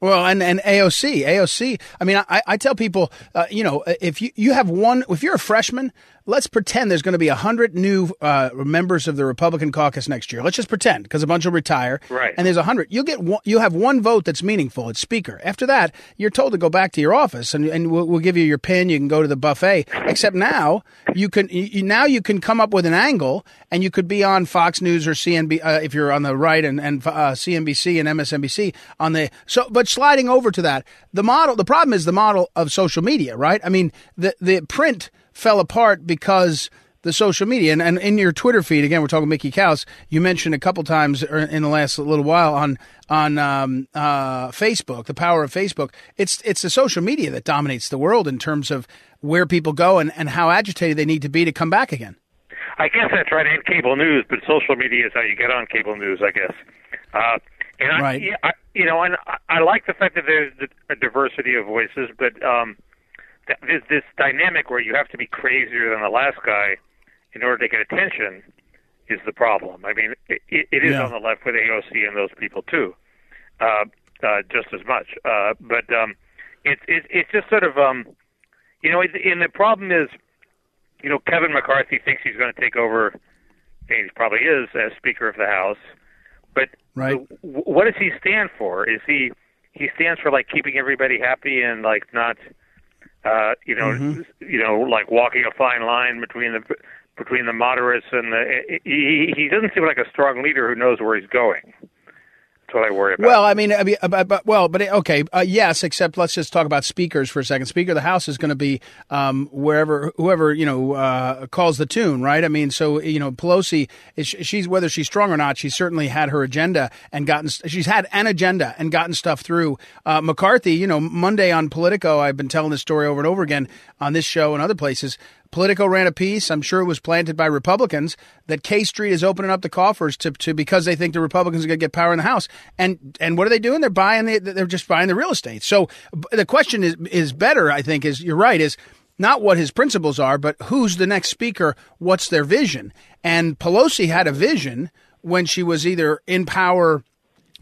Well, 0.00 0.26
and, 0.26 0.42
and 0.42 0.58
AOC, 0.58 1.24
AOC. 1.24 1.80
I 2.00 2.04
mean, 2.04 2.16
I, 2.28 2.42
I 2.44 2.56
tell 2.56 2.74
people, 2.74 3.12
uh, 3.36 3.44
you 3.48 3.62
know, 3.62 3.84
if 4.00 4.20
you, 4.20 4.32
you 4.34 4.52
have 4.52 4.68
one, 4.68 5.04
if 5.08 5.22
you're 5.22 5.36
a 5.36 5.38
freshman, 5.38 5.92
let's 6.26 6.46
pretend 6.46 6.90
there's 6.90 7.02
going 7.02 7.12
to 7.12 7.18
be 7.18 7.28
a 7.28 7.34
hundred 7.34 7.74
new 7.74 8.10
uh, 8.20 8.50
members 8.54 9.08
of 9.08 9.16
the 9.16 9.24
Republican 9.24 9.72
caucus 9.72 10.08
next 10.08 10.32
year. 10.32 10.42
Let's 10.42 10.56
just 10.56 10.68
pretend 10.68 11.04
because 11.04 11.22
a 11.22 11.26
bunch 11.26 11.44
will 11.44 11.52
retire. 11.52 12.00
Right. 12.08 12.34
And 12.36 12.46
there's 12.46 12.56
a 12.56 12.62
hundred. 12.62 12.88
You'll 12.90 13.04
get 13.04 13.20
one, 13.20 13.40
you 13.44 13.58
have 13.58 13.74
one 13.74 14.00
vote 14.00 14.24
that's 14.24 14.42
meaningful. 14.42 14.88
It's 14.88 15.00
speaker. 15.00 15.40
After 15.44 15.66
that, 15.66 15.94
you're 16.16 16.30
told 16.30 16.52
to 16.52 16.58
go 16.58 16.68
back 16.68 16.92
to 16.92 17.00
your 17.00 17.14
office 17.14 17.54
and, 17.54 17.66
and 17.66 17.90
we'll, 17.90 18.06
we'll 18.06 18.20
give 18.20 18.36
you 18.36 18.44
your 18.44 18.58
pin. 18.58 18.88
You 18.88 18.98
can 18.98 19.08
go 19.08 19.22
to 19.22 19.28
the 19.28 19.36
buffet. 19.36 19.88
Except 20.06 20.36
now 20.36 20.82
you 21.14 21.28
can 21.28 21.48
you, 21.50 21.82
now 21.82 22.04
you 22.04 22.22
can 22.22 22.40
come 22.40 22.60
up 22.60 22.72
with 22.72 22.86
an 22.86 22.94
angle 22.94 23.44
and 23.70 23.82
you 23.82 23.90
could 23.90 24.08
be 24.08 24.22
on 24.22 24.46
Fox 24.46 24.80
News 24.80 25.06
or 25.06 25.12
CNB 25.12 25.64
uh, 25.64 25.80
if 25.82 25.94
you're 25.94 26.12
on 26.12 26.22
the 26.22 26.36
right 26.36 26.64
and 26.64 26.80
and 26.80 27.06
uh, 27.06 27.32
CNBC 27.32 27.98
and 27.98 28.08
MSNBC 28.08 28.74
on 28.98 29.12
the 29.12 29.30
so. 29.46 29.66
But 29.70 29.88
sliding 29.88 30.28
over 30.28 30.50
to 30.50 30.62
that, 30.62 30.86
the 31.12 31.22
model, 31.22 31.56
the 31.56 31.64
problem 31.64 31.92
is 31.92 32.04
the 32.04 32.12
model 32.12 32.50
of 32.56 32.72
social 32.72 33.02
media, 33.02 33.36
right? 33.36 33.60
I 33.64 33.68
mean, 33.68 33.92
the 34.16 34.34
the 34.40 34.60
print 34.62 35.10
fell 35.32 35.60
apart 35.60 36.06
because 36.06 36.70
the 37.02 37.12
social 37.12 37.46
media 37.46 37.72
and, 37.72 37.82
and 37.82 37.98
in 37.98 38.16
your 38.16 38.32
Twitter 38.32 38.62
feed 38.62 38.84
again, 38.84 39.00
we're 39.00 39.08
talking 39.08 39.28
Mickey 39.28 39.50
Kaus. 39.50 39.84
You 40.08 40.20
mentioned 40.20 40.54
a 40.54 40.58
couple 40.58 40.84
times 40.84 41.22
er, 41.24 41.38
in 41.38 41.62
the 41.62 41.68
last 41.68 41.98
little 41.98 42.24
while 42.24 42.54
on 42.54 42.78
on 43.08 43.38
um, 43.38 43.88
uh, 43.94 44.48
Facebook, 44.48 45.06
the 45.06 45.14
power 45.14 45.42
of 45.42 45.52
Facebook. 45.52 45.92
It's 46.16 46.40
it's 46.44 46.62
the 46.62 46.70
social 46.70 47.02
media 47.02 47.30
that 47.30 47.44
dominates 47.44 47.88
the 47.88 47.98
world 47.98 48.28
in 48.28 48.38
terms 48.38 48.70
of 48.70 48.86
where 49.20 49.46
people 49.46 49.72
go 49.72 49.98
and, 49.98 50.12
and 50.16 50.30
how 50.30 50.50
agitated 50.50 50.96
they 50.96 51.04
need 51.04 51.22
to 51.22 51.28
be 51.28 51.44
to 51.44 51.52
come 51.52 51.70
back 51.70 51.92
again. 51.92 52.16
I 52.78 52.88
guess 52.88 53.10
that's 53.12 53.30
right, 53.30 53.46
and 53.46 53.64
cable 53.64 53.96
news, 53.96 54.24
but 54.28 54.40
social 54.46 54.76
media 54.76 55.06
is 55.06 55.12
how 55.14 55.20
you 55.20 55.36
get 55.36 55.50
on 55.50 55.66
cable 55.66 55.96
news, 55.96 56.20
I 56.24 56.30
guess. 56.30 56.54
Uh, 57.12 57.38
and 57.78 57.92
I, 57.92 58.00
right. 58.00 58.22
yeah, 58.22 58.36
I, 58.42 58.52
you 58.74 58.86
know, 58.86 59.02
and 59.02 59.16
I, 59.26 59.36
I 59.48 59.60
like 59.60 59.86
the 59.86 59.92
fact 59.92 60.14
that 60.14 60.24
there's 60.26 60.52
a 60.88 60.94
diversity 60.96 61.54
of 61.54 61.66
voices, 61.66 62.08
but 62.18 62.42
um, 62.42 62.76
there's 63.46 63.82
this 63.88 64.02
dynamic 64.16 64.70
where 64.70 64.80
you 64.80 64.94
have 64.94 65.08
to 65.08 65.18
be 65.18 65.26
crazier 65.26 65.90
than 65.90 66.02
the 66.02 66.08
last 66.08 66.38
guy 66.44 66.76
in 67.34 67.42
order 67.42 67.66
to 67.66 67.68
get 67.68 67.80
attention 67.80 68.42
is 69.08 69.20
the 69.26 69.32
problem. 69.32 69.84
I 69.84 69.92
mean, 69.92 70.14
it, 70.28 70.40
it 70.48 70.84
is 70.84 70.92
yeah. 70.92 71.04
on 71.04 71.10
the 71.10 71.18
left 71.18 71.44
with 71.44 71.54
AOC 71.54 72.06
and 72.06 72.16
those 72.16 72.30
people 72.38 72.62
too, 72.62 72.94
uh, 73.60 73.84
uh, 74.22 74.42
just 74.50 74.68
as 74.72 74.86
much. 74.86 75.06
Uh, 75.24 75.54
but 75.60 75.92
um, 75.92 76.14
it's 76.64 76.82
it, 76.86 77.04
it's 77.10 77.30
just 77.32 77.48
sort 77.48 77.64
of 77.64 77.76
um, 77.76 78.06
you 78.82 78.90
know, 78.90 79.00
it, 79.00 79.10
and 79.24 79.40
the 79.40 79.48
problem 79.48 79.90
is, 79.90 80.08
you 81.02 81.08
know, 81.08 81.18
Kevin 81.26 81.52
McCarthy 81.52 82.00
thinks 82.04 82.22
he's 82.22 82.36
going 82.36 82.52
to 82.52 82.60
take 82.60 82.76
over, 82.76 83.08
and 83.88 84.04
he 84.04 84.10
probably 84.14 84.40
is 84.40 84.68
as 84.74 84.92
Speaker 84.96 85.28
of 85.28 85.36
the 85.36 85.46
House. 85.46 85.78
But 86.54 86.68
right. 86.94 87.18
what 87.40 87.84
does 87.84 87.94
he 87.98 88.10
stand 88.20 88.50
for? 88.58 88.88
Is 88.88 89.00
he 89.06 89.32
he 89.72 89.88
stands 89.94 90.20
for 90.20 90.30
like 90.30 90.48
keeping 90.48 90.76
everybody 90.76 91.18
happy 91.18 91.62
and 91.62 91.82
like 91.82 92.04
not, 92.12 92.36
uh, 93.24 93.54
you 93.66 93.74
know, 93.74 93.92
mm-hmm. 93.92 94.22
you 94.40 94.62
know, 94.62 94.80
like 94.80 95.10
walking 95.10 95.44
a 95.48 95.54
fine 95.56 95.84
line 95.84 96.20
between 96.20 96.52
the 96.52 96.74
between 97.16 97.46
the 97.46 97.52
moderates 97.52 98.06
and 98.12 98.32
the. 98.32 98.78
He, 98.84 99.32
he 99.36 99.48
doesn't 99.48 99.72
seem 99.74 99.86
like 99.86 99.98
a 99.98 100.08
strong 100.10 100.42
leader 100.42 100.68
who 100.68 100.74
knows 100.74 101.00
where 101.00 101.18
he's 101.18 101.28
going. 101.28 101.72
That's 102.72 102.80
what 102.80 102.90
I 102.90 102.94
worry 102.94 103.14
about. 103.14 103.26
Well, 103.26 103.44
I 103.44 103.52
mean, 103.52 103.72
I 103.72 103.82
mean 103.82 103.96
but, 104.08 104.28
but, 104.28 104.46
well, 104.46 104.68
but 104.68 104.80
okay, 104.80 105.24
uh, 105.32 105.44
yes. 105.46 105.84
Except 105.84 106.16
let's 106.16 106.32
just 106.32 106.52
talk 106.52 106.64
about 106.64 106.84
speakers 106.84 107.28
for 107.28 107.40
a 107.40 107.44
second. 107.44 107.66
Speaker 107.66 107.90
of 107.90 107.96
the 107.96 108.00
House 108.00 108.28
is 108.28 108.38
going 108.38 108.48
to 108.48 108.54
be 108.54 108.80
um, 109.10 109.48
wherever, 109.52 110.12
whoever 110.16 110.54
you 110.54 110.64
know 110.64 110.92
uh, 110.92 111.46
calls 111.48 111.76
the 111.76 111.84
tune, 111.84 112.22
right? 112.22 112.44
I 112.44 112.48
mean, 112.48 112.70
so 112.70 113.00
you 113.00 113.18
know, 113.18 113.30
Pelosi 113.30 113.88
she's 114.22 114.66
whether 114.66 114.88
she's 114.88 115.06
strong 115.06 115.32
or 115.32 115.36
not, 115.36 115.58
she's 115.58 115.74
certainly 115.74 116.08
had 116.08 116.30
her 116.30 116.42
agenda 116.42 116.90
and 117.12 117.26
gotten. 117.26 117.48
She's 117.48 117.86
had 117.86 118.08
an 118.12 118.26
agenda 118.26 118.74
and 118.78 118.90
gotten 118.90 119.12
stuff 119.12 119.40
through. 119.40 119.78
Uh, 120.06 120.22
McCarthy, 120.22 120.72
you 120.72 120.86
know, 120.86 121.00
Monday 121.00 121.52
on 121.52 121.68
Politico, 121.68 122.20
I've 122.20 122.36
been 122.36 122.48
telling 122.48 122.70
this 122.70 122.80
story 122.80 123.06
over 123.06 123.20
and 123.20 123.26
over 123.26 123.42
again 123.42 123.68
on 124.00 124.14
this 124.14 124.24
show 124.24 124.54
and 124.54 124.62
other 124.62 124.74
places. 124.74 125.18
Politico 125.52 125.86
ran 125.86 126.06
a 126.06 126.12
piece. 126.12 126.50
I'm 126.50 126.62
sure 126.62 126.80
it 126.80 126.86
was 126.86 126.98
planted 126.98 127.36
by 127.36 127.46
Republicans 127.46 128.16
that 128.48 128.64
K 128.64 128.82
Street 128.82 129.12
is 129.12 129.22
opening 129.22 129.50
up 129.50 129.62
the 129.62 129.68
coffers 129.68 130.16
to, 130.16 130.32
to 130.32 130.54
because 130.54 130.84
they 130.84 130.96
think 130.96 131.14
the 131.14 131.20
Republicans 131.20 131.64
are 131.64 131.68
going 131.68 131.78
to 131.78 131.84
get 131.84 131.92
power 131.92 132.12
in 132.12 132.16
the 132.16 132.24
House. 132.24 132.48
And 132.78 133.16
and 133.20 133.38
what 133.38 133.46
are 133.46 133.50
they 133.50 133.58
doing? 133.60 133.80
They're 133.80 133.90
buying 133.90 134.24
the 134.24 134.38
they're 134.40 134.66
just 134.66 134.88
buying 134.88 135.08
the 135.08 135.14
real 135.14 135.30
estate. 135.30 135.62
So 135.62 135.88
the 136.32 136.46
question 136.46 136.82
is 136.82 136.96
is 137.10 137.32
better. 137.32 137.70
I 137.70 137.82
think 137.82 138.04
is 138.04 138.20
you're 138.20 138.34
right. 138.34 138.60
Is 138.60 138.76
not 139.18 139.42
what 139.42 139.58
his 139.58 139.70
principles 139.70 140.18
are, 140.18 140.38
but 140.38 140.56
who's 140.64 140.96
the 140.96 141.06
next 141.06 141.28
speaker? 141.28 141.76
What's 141.98 142.28
their 142.28 142.44
vision? 142.44 142.92
And 143.22 143.58
Pelosi 143.58 144.08
had 144.08 144.26
a 144.26 144.32
vision 144.32 144.90
when 145.20 145.46
she 145.46 145.62
was 145.62 145.86
either 145.86 146.20
in 146.26 146.46
power 146.46 147.04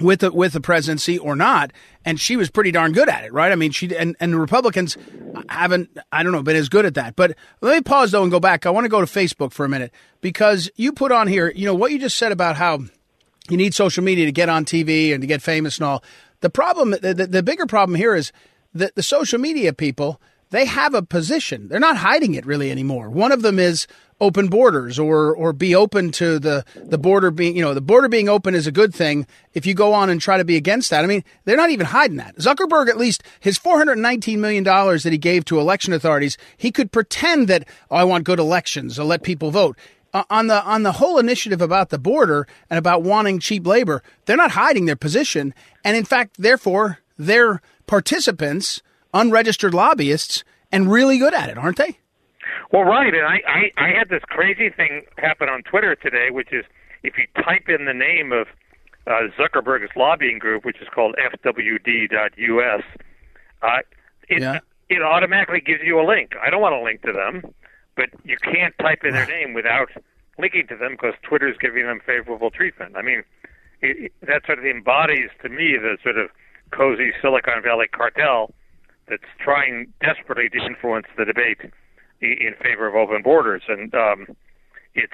with 0.00 0.20
the, 0.20 0.32
with 0.32 0.52
the 0.52 0.60
presidency 0.60 1.18
or 1.18 1.36
not, 1.36 1.72
and 2.04 2.18
she 2.18 2.36
was 2.36 2.50
pretty 2.50 2.70
darn 2.70 2.92
good 2.92 3.08
at 3.08 3.24
it, 3.24 3.32
right? 3.32 3.52
I 3.52 3.54
mean, 3.54 3.70
she 3.70 3.94
and, 3.96 4.16
and 4.20 4.32
the 4.32 4.38
Republicans 4.38 4.96
haven't, 5.48 5.96
I 6.10 6.22
don't 6.22 6.32
know, 6.32 6.42
been 6.42 6.56
as 6.56 6.68
good 6.68 6.86
at 6.86 6.94
that. 6.94 7.16
But 7.16 7.36
let 7.60 7.74
me 7.74 7.82
pause 7.82 8.10
though 8.10 8.22
and 8.22 8.30
go 8.30 8.40
back. 8.40 8.66
I 8.66 8.70
want 8.70 8.84
to 8.84 8.88
go 8.88 9.00
to 9.00 9.06
Facebook 9.06 9.52
for 9.52 9.64
a 9.64 9.68
minute 9.68 9.92
because 10.20 10.70
you 10.76 10.92
put 10.92 11.12
on 11.12 11.28
here, 11.28 11.52
you 11.54 11.66
know, 11.66 11.74
what 11.74 11.92
you 11.92 11.98
just 11.98 12.16
said 12.16 12.32
about 12.32 12.56
how 12.56 12.80
you 13.48 13.56
need 13.56 13.74
social 13.74 14.02
media 14.02 14.24
to 14.26 14.32
get 14.32 14.48
on 14.48 14.64
TV 14.64 15.12
and 15.12 15.20
to 15.20 15.26
get 15.26 15.42
famous 15.42 15.78
and 15.78 15.86
all. 15.86 16.02
The 16.40 16.50
problem, 16.50 16.90
the, 16.90 17.14
the, 17.14 17.26
the 17.26 17.42
bigger 17.42 17.66
problem 17.66 17.96
here 17.96 18.14
is 18.14 18.32
that 18.72 18.94
the 18.94 19.02
social 19.02 19.38
media 19.38 19.72
people 19.72 20.20
they 20.50 20.64
have 20.66 20.94
a 20.94 21.02
position. 21.02 21.68
They're 21.68 21.80
not 21.80 21.96
hiding 21.96 22.34
it 22.34 22.44
really 22.44 22.70
anymore. 22.70 23.08
One 23.08 23.32
of 23.32 23.42
them 23.42 23.58
is 23.58 23.86
open 24.20 24.48
borders 24.48 24.98
or 24.98 25.34
or 25.34 25.52
be 25.52 25.74
open 25.74 26.10
to 26.12 26.38
the 26.38 26.64
the 26.74 26.98
border 26.98 27.30
being 27.30 27.56
you 27.56 27.62
know 27.62 27.74
the 27.74 27.80
border 27.80 28.08
being 28.08 28.28
open 28.28 28.54
is 28.54 28.66
a 28.66 28.72
good 28.72 28.94
thing 28.94 29.26
if 29.54 29.66
you 29.66 29.74
go 29.74 29.92
on 29.92 30.10
and 30.10 30.20
try 30.20 30.36
to 30.36 30.44
be 30.44 30.56
against 30.56 30.90
that. 30.90 31.04
I 31.04 31.06
mean, 31.06 31.24
they're 31.44 31.56
not 31.56 31.70
even 31.70 31.86
hiding 31.86 32.16
that. 32.18 32.36
Zuckerberg 32.36 32.88
at 32.88 32.98
least 32.98 33.22
his 33.40 33.58
419 33.58 34.40
million 34.40 34.64
dollars 34.64 35.02
that 35.02 35.12
he 35.12 35.18
gave 35.18 35.44
to 35.46 35.58
election 35.58 35.92
authorities, 35.92 36.36
he 36.56 36.70
could 36.70 36.92
pretend 36.92 37.48
that 37.48 37.66
oh, 37.90 37.96
I 37.96 38.04
want 38.04 38.24
good 38.24 38.38
elections, 38.38 38.98
I'll 38.98 39.06
let 39.06 39.22
people 39.22 39.50
vote. 39.50 39.76
Uh, 40.12 40.24
on 40.28 40.48
the 40.48 40.62
on 40.64 40.82
the 40.82 40.92
whole 40.92 41.18
initiative 41.18 41.62
about 41.62 41.90
the 41.90 41.98
border 41.98 42.46
and 42.68 42.78
about 42.78 43.02
wanting 43.02 43.38
cheap 43.38 43.66
labor, 43.66 44.02
they're 44.24 44.36
not 44.36 44.50
hiding 44.52 44.86
their 44.86 44.96
position 44.96 45.54
and 45.84 45.96
in 45.96 46.04
fact 46.04 46.36
therefore 46.38 46.98
they're 47.16 47.62
participants 47.86 48.82
unregistered 49.12 49.74
lobbyists 49.74 50.44
and 50.72 50.90
really 50.90 51.18
good 51.18 51.34
at 51.34 51.48
it, 51.48 51.58
aren't 51.58 51.76
they? 51.76 51.99
Well, 52.72 52.84
right. 52.84 53.12
And 53.12 53.26
I, 53.26 53.40
I, 53.46 53.70
I 53.76 53.88
had 53.90 54.08
this 54.08 54.22
crazy 54.26 54.70
thing 54.70 55.02
happen 55.18 55.48
on 55.48 55.62
Twitter 55.62 55.96
today, 55.96 56.28
which 56.30 56.52
is 56.52 56.64
if 57.02 57.14
you 57.18 57.26
type 57.42 57.68
in 57.68 57.86
the 57.86 57.94
name 57.94 58.32
of 58.32 58.46
uh, 59.06 59.28
Zuckerberg's 59.38 59.90
lobbying 59.96 60.38
group, 60.38 60.64
which 60.64 60.80
is 60.80 60.88
called 60.94 61.16
FWD.us, 61.16 62.84
uh, 63.62 63.68
it, 64.28 64.42
yeah. 64.42 64.60
it 64.88 65.02
automatically 65.02 65.60
gives 65.60 65.82
you 65.84 66.00
a 66.00 66.06
link. 66.06 66.32
I 66.40 66.50
don't 66.50 66.60
want 66.60 66.74
to 66.74 66.82
link 66.82 67.02
to 67.02 67.12
them, 67.12 67.52
but 67.96 68.10
you 68.24 68.36
can't 68.36 68.74
type 68.78 69.00
in 69.04 69.12
their 69.14 69.26
name 69.26 69.54
without 69.54 69.88
linking 70.38 70.66
to 70.68 70.76
them 70.76 70.92
because 70.92 71.14
Twitter's 71.22 71.56
giving 71.60 71.86
them 71.86 72.00
favorable 72.06 72.50
treatment. 72.50 72.94
I 72.96 73.02
mean, 73.02 73.24
it, 73.82 74.04
it, 74.04 74.12
that 74.22 74.46
sort 74.46 74.58
of 74.58 74.64
embodies 74.64 75.30
to 75.42 75.48
me 75.48 75.76
the 75.76 75.98
sort 76.02 76.18
of 76.18 76.30
cozy 76.70 77.12
Silicon 77.20 77.62
Valley 77.62 77.88
cartel 77.88 78.54
that's 79.08 79.22
trying 79.40 79.92
desperately 80.00 80.48
to 80.50 80.64
influence 80.64 81.06
the 81.18 81.24
debate 81.24 81.58
in 82.20 82.54
favor 82.62 82.86
of 82.86 82.94
open 82.94 83.22
borders, 83.22 83.62
and 83.68 83.94
um, 83.94 84.26
it's 84.94 85.12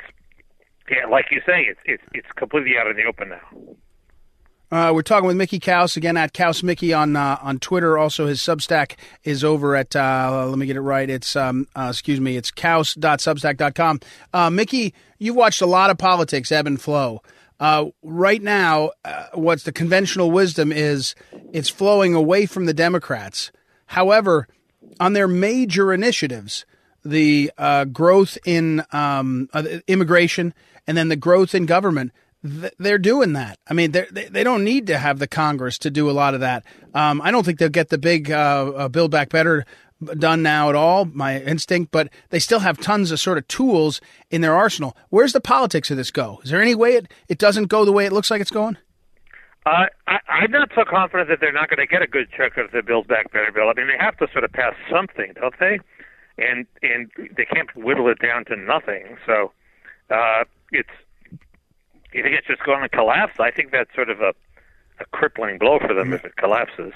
yeah, 0.90 1.06
like 1.10 1.26
you 1.30 1.40
say, 1.46 1.62
it's 1.62 1.80
it's 1.84 2.02
it's 2.12 2.28
completely 2.36 2.72
out 2.78 2.86
in 2.86 2.96
the 2.96 3.04
open 3.04 3.30
now. 3.30 3.76
Uh, 4.68 4.92
we're 4.92 5.02
talking 5.02 5.28
with 5.28 5.36
Mickey 5.36 5.60
Kaus 5.60 5.96
again 5.96 6.16
at 6.16 6.32
Kaus 6.32 6.62
Mickey 6.62 6.92
on 6.92 7.14
uh, 7.14 7.38
on 7.40 7.60
Twitter. 7.60 7.96
Also, 7.96 8.26
his 8.26 8.40
Substack 8.40 8.96
is 9.22 9.44
over 9.44 9.76
at 9.76 9.94
uh, 9.94 10.46
let 10.48 10.58
me 10.58 10.66
get 10.66 10.76
it 10.76 10.80
right. 10.80 11.08
It's 11.08 11.36
um, 11.36 11.68
uh, 11.76 11.88
excuse 11.90 12.20
me, 12.20 12.36
it's 12.36 12.50
kaus.substack.com. 12.50 14.00
Uh, 14.32 14.50
Mickey, 14.50 14.92
you've 15.18 15.36
watched 15.36 15.62
a 15.62 15.66
lot 15.66 15.90
of 15.90 15.98
politics 15.98 16.50
ebb 16.50 16.66
and 16.66 16.80
flow. 16.80 17.22
Uh, 17.58 17.86
right 18.02 18.42
now, 18.42 18.90
uh, 19.04 19.26
what's 19.34 19.62
the 19.62 19.72
conventional 19.72 20.30
wisdom 20.30 20.72
is 20.72 21.14
it's 21.52 21.68
flowing 21.68 22.14
away 22.14 22.44
from 22.44 22.66
the 22.66 22.74
Democrats. 22.74 23.52
However, 23.86 24.48
on 24.98 25.12
their 25.12 25.28
major 25.28 25.92
initiatives, 25.92 26.66
the 27.08 27.52
uh, 27.58 27.84
growth 27.84 28.38
in 28.44 28.84
um, 28.92 29.48
uh, 29.52 29.62
immigration 29.86 30.54
and 30.86 30.96
then 30.96 31.08
the 31.08 31.16
growth 31.16 31.54
in 31.54 31.66
government 31.66 32.12
they're 32.78 32.98
doing 32.98 33.32
that. 33.32 33.58
I 33.66 33.74
mean, 33.74 33.92
they 33.92 34.06
they 34.10 34.44
don't 34.44 34.62
need 34.62 34.86
to 34.88 34.98
have 34.98 35.18
the 35.18 35.26
Congress 35.26 35.78
to 35.78 35.90
do 35.90 36.08
a 36.08 36.12
lot 36.12 36.34
of 36.34 36.40
that. 36.40 36.64
Um, 36.94 37.20
I 37.20 37.30
don't 37.30 37.44
think 37.44 37.58
they'll 37.58 37.68
get 37.68 37.88
the 37.88 37.98
big 37.98 38.30
uh, 38.30 38.72
uh, 38.76 38.88
Build 38.88 39.10
Back 39.10 39.30
Better 39.30 39.64
done 40.18 40.42
now 40.42 40.68
at 40.68 40.74
all, 40.74 41.06
my 41.06 41.40
instinct, 41.40 41.90
but 41.90 42.10
they 42.28 42.38
still 42.38 42.60
have 42.60 42.78
tons 42.78 43.10
of 43.10 43.18
sort 43.18 43.38
of 43.38 43.48
tools 43.48 44.00
in 44.30 44.42
their 44.42 44.54
arsenal. 44.54 44.96
Where's 45.08 45.32
the 45.32 45.40
politics 45.40 45.90
of 45.90 45.96
this 45.96 46.10
go? 46.10 46.40
Is 46.44 46.50
there 46.50 46.60
any 46.60 46.74
way 46.74 46.96
it, 46.96 47.10
it 47.28 47.38
doesn't 47.38 47.66
go 47.66 47.84
the 47.84 47.92
way 47.92 48.04
it 48.04 48.12
looks 48.12 48.30
like 48.30 48.40
it's 48.40 48.50
going? 48.50 48.76
Uh, 49.64 49.86
I, 50.06 50.18
I'm 50.28 50.50
not 50.50 50.70
so 50.74 50.84
confident 50.84 51.28
that 51.30 51.40
they're 51.40 51.52
not 51.52 51.70
going 51.70 51.78
to 51.80 51.86
get 51.86 52.02
a 52.02 52.06
good 52.06 52.28
chunk 52.36 52.56
of 52.58 52.70
the 52.72 52.82
Build 52.82 53.08
Back 53.08 53.32
Better 53.32 53.50
bill. 53.52 53.68
I 53.68 53.72
mean, 53.74 53.88
they 53.88 53.98
have 53.98 54.16
to 54.18 54.28
sort 54.32 54.44
of 54.44 54.52
pass 54.52 54.74
something, 54.90 55.32
don't 55.34 55.58
they? 55.58 55.80
And 56.38 56.66
and 56.82 57.10
they 57.36 57.44
can't 57.44 57.74
whittle 57.74 58.08
it 58.08 58.18
down 58.20 58.44
to 58.46 58.56
nothing. 58.56 59.16
So 59.24 59.52
uh, 60.10 60.44
it's 60.70 60.88
you 62.12 62.22
think 62.22 62.36
it's 62.36 62.46
just 62.46 62.62
going 62.62 62.82
to 62.82 62.88
collapse? 62.88 63.40
I 63.40 63.50
think 63.50 63.72
that's 63.72 63.94
sort 63.94 64.10
of 64.10 64.20
a 64.20 64.34
a 64.98 65.04
crippling 65.12 65.58
blow 65.58 65.78
for 65.78 65.92
them 65.94 66.12
if 66.12 66.24
it 66.24 66.36
collapses. 66.36 66.92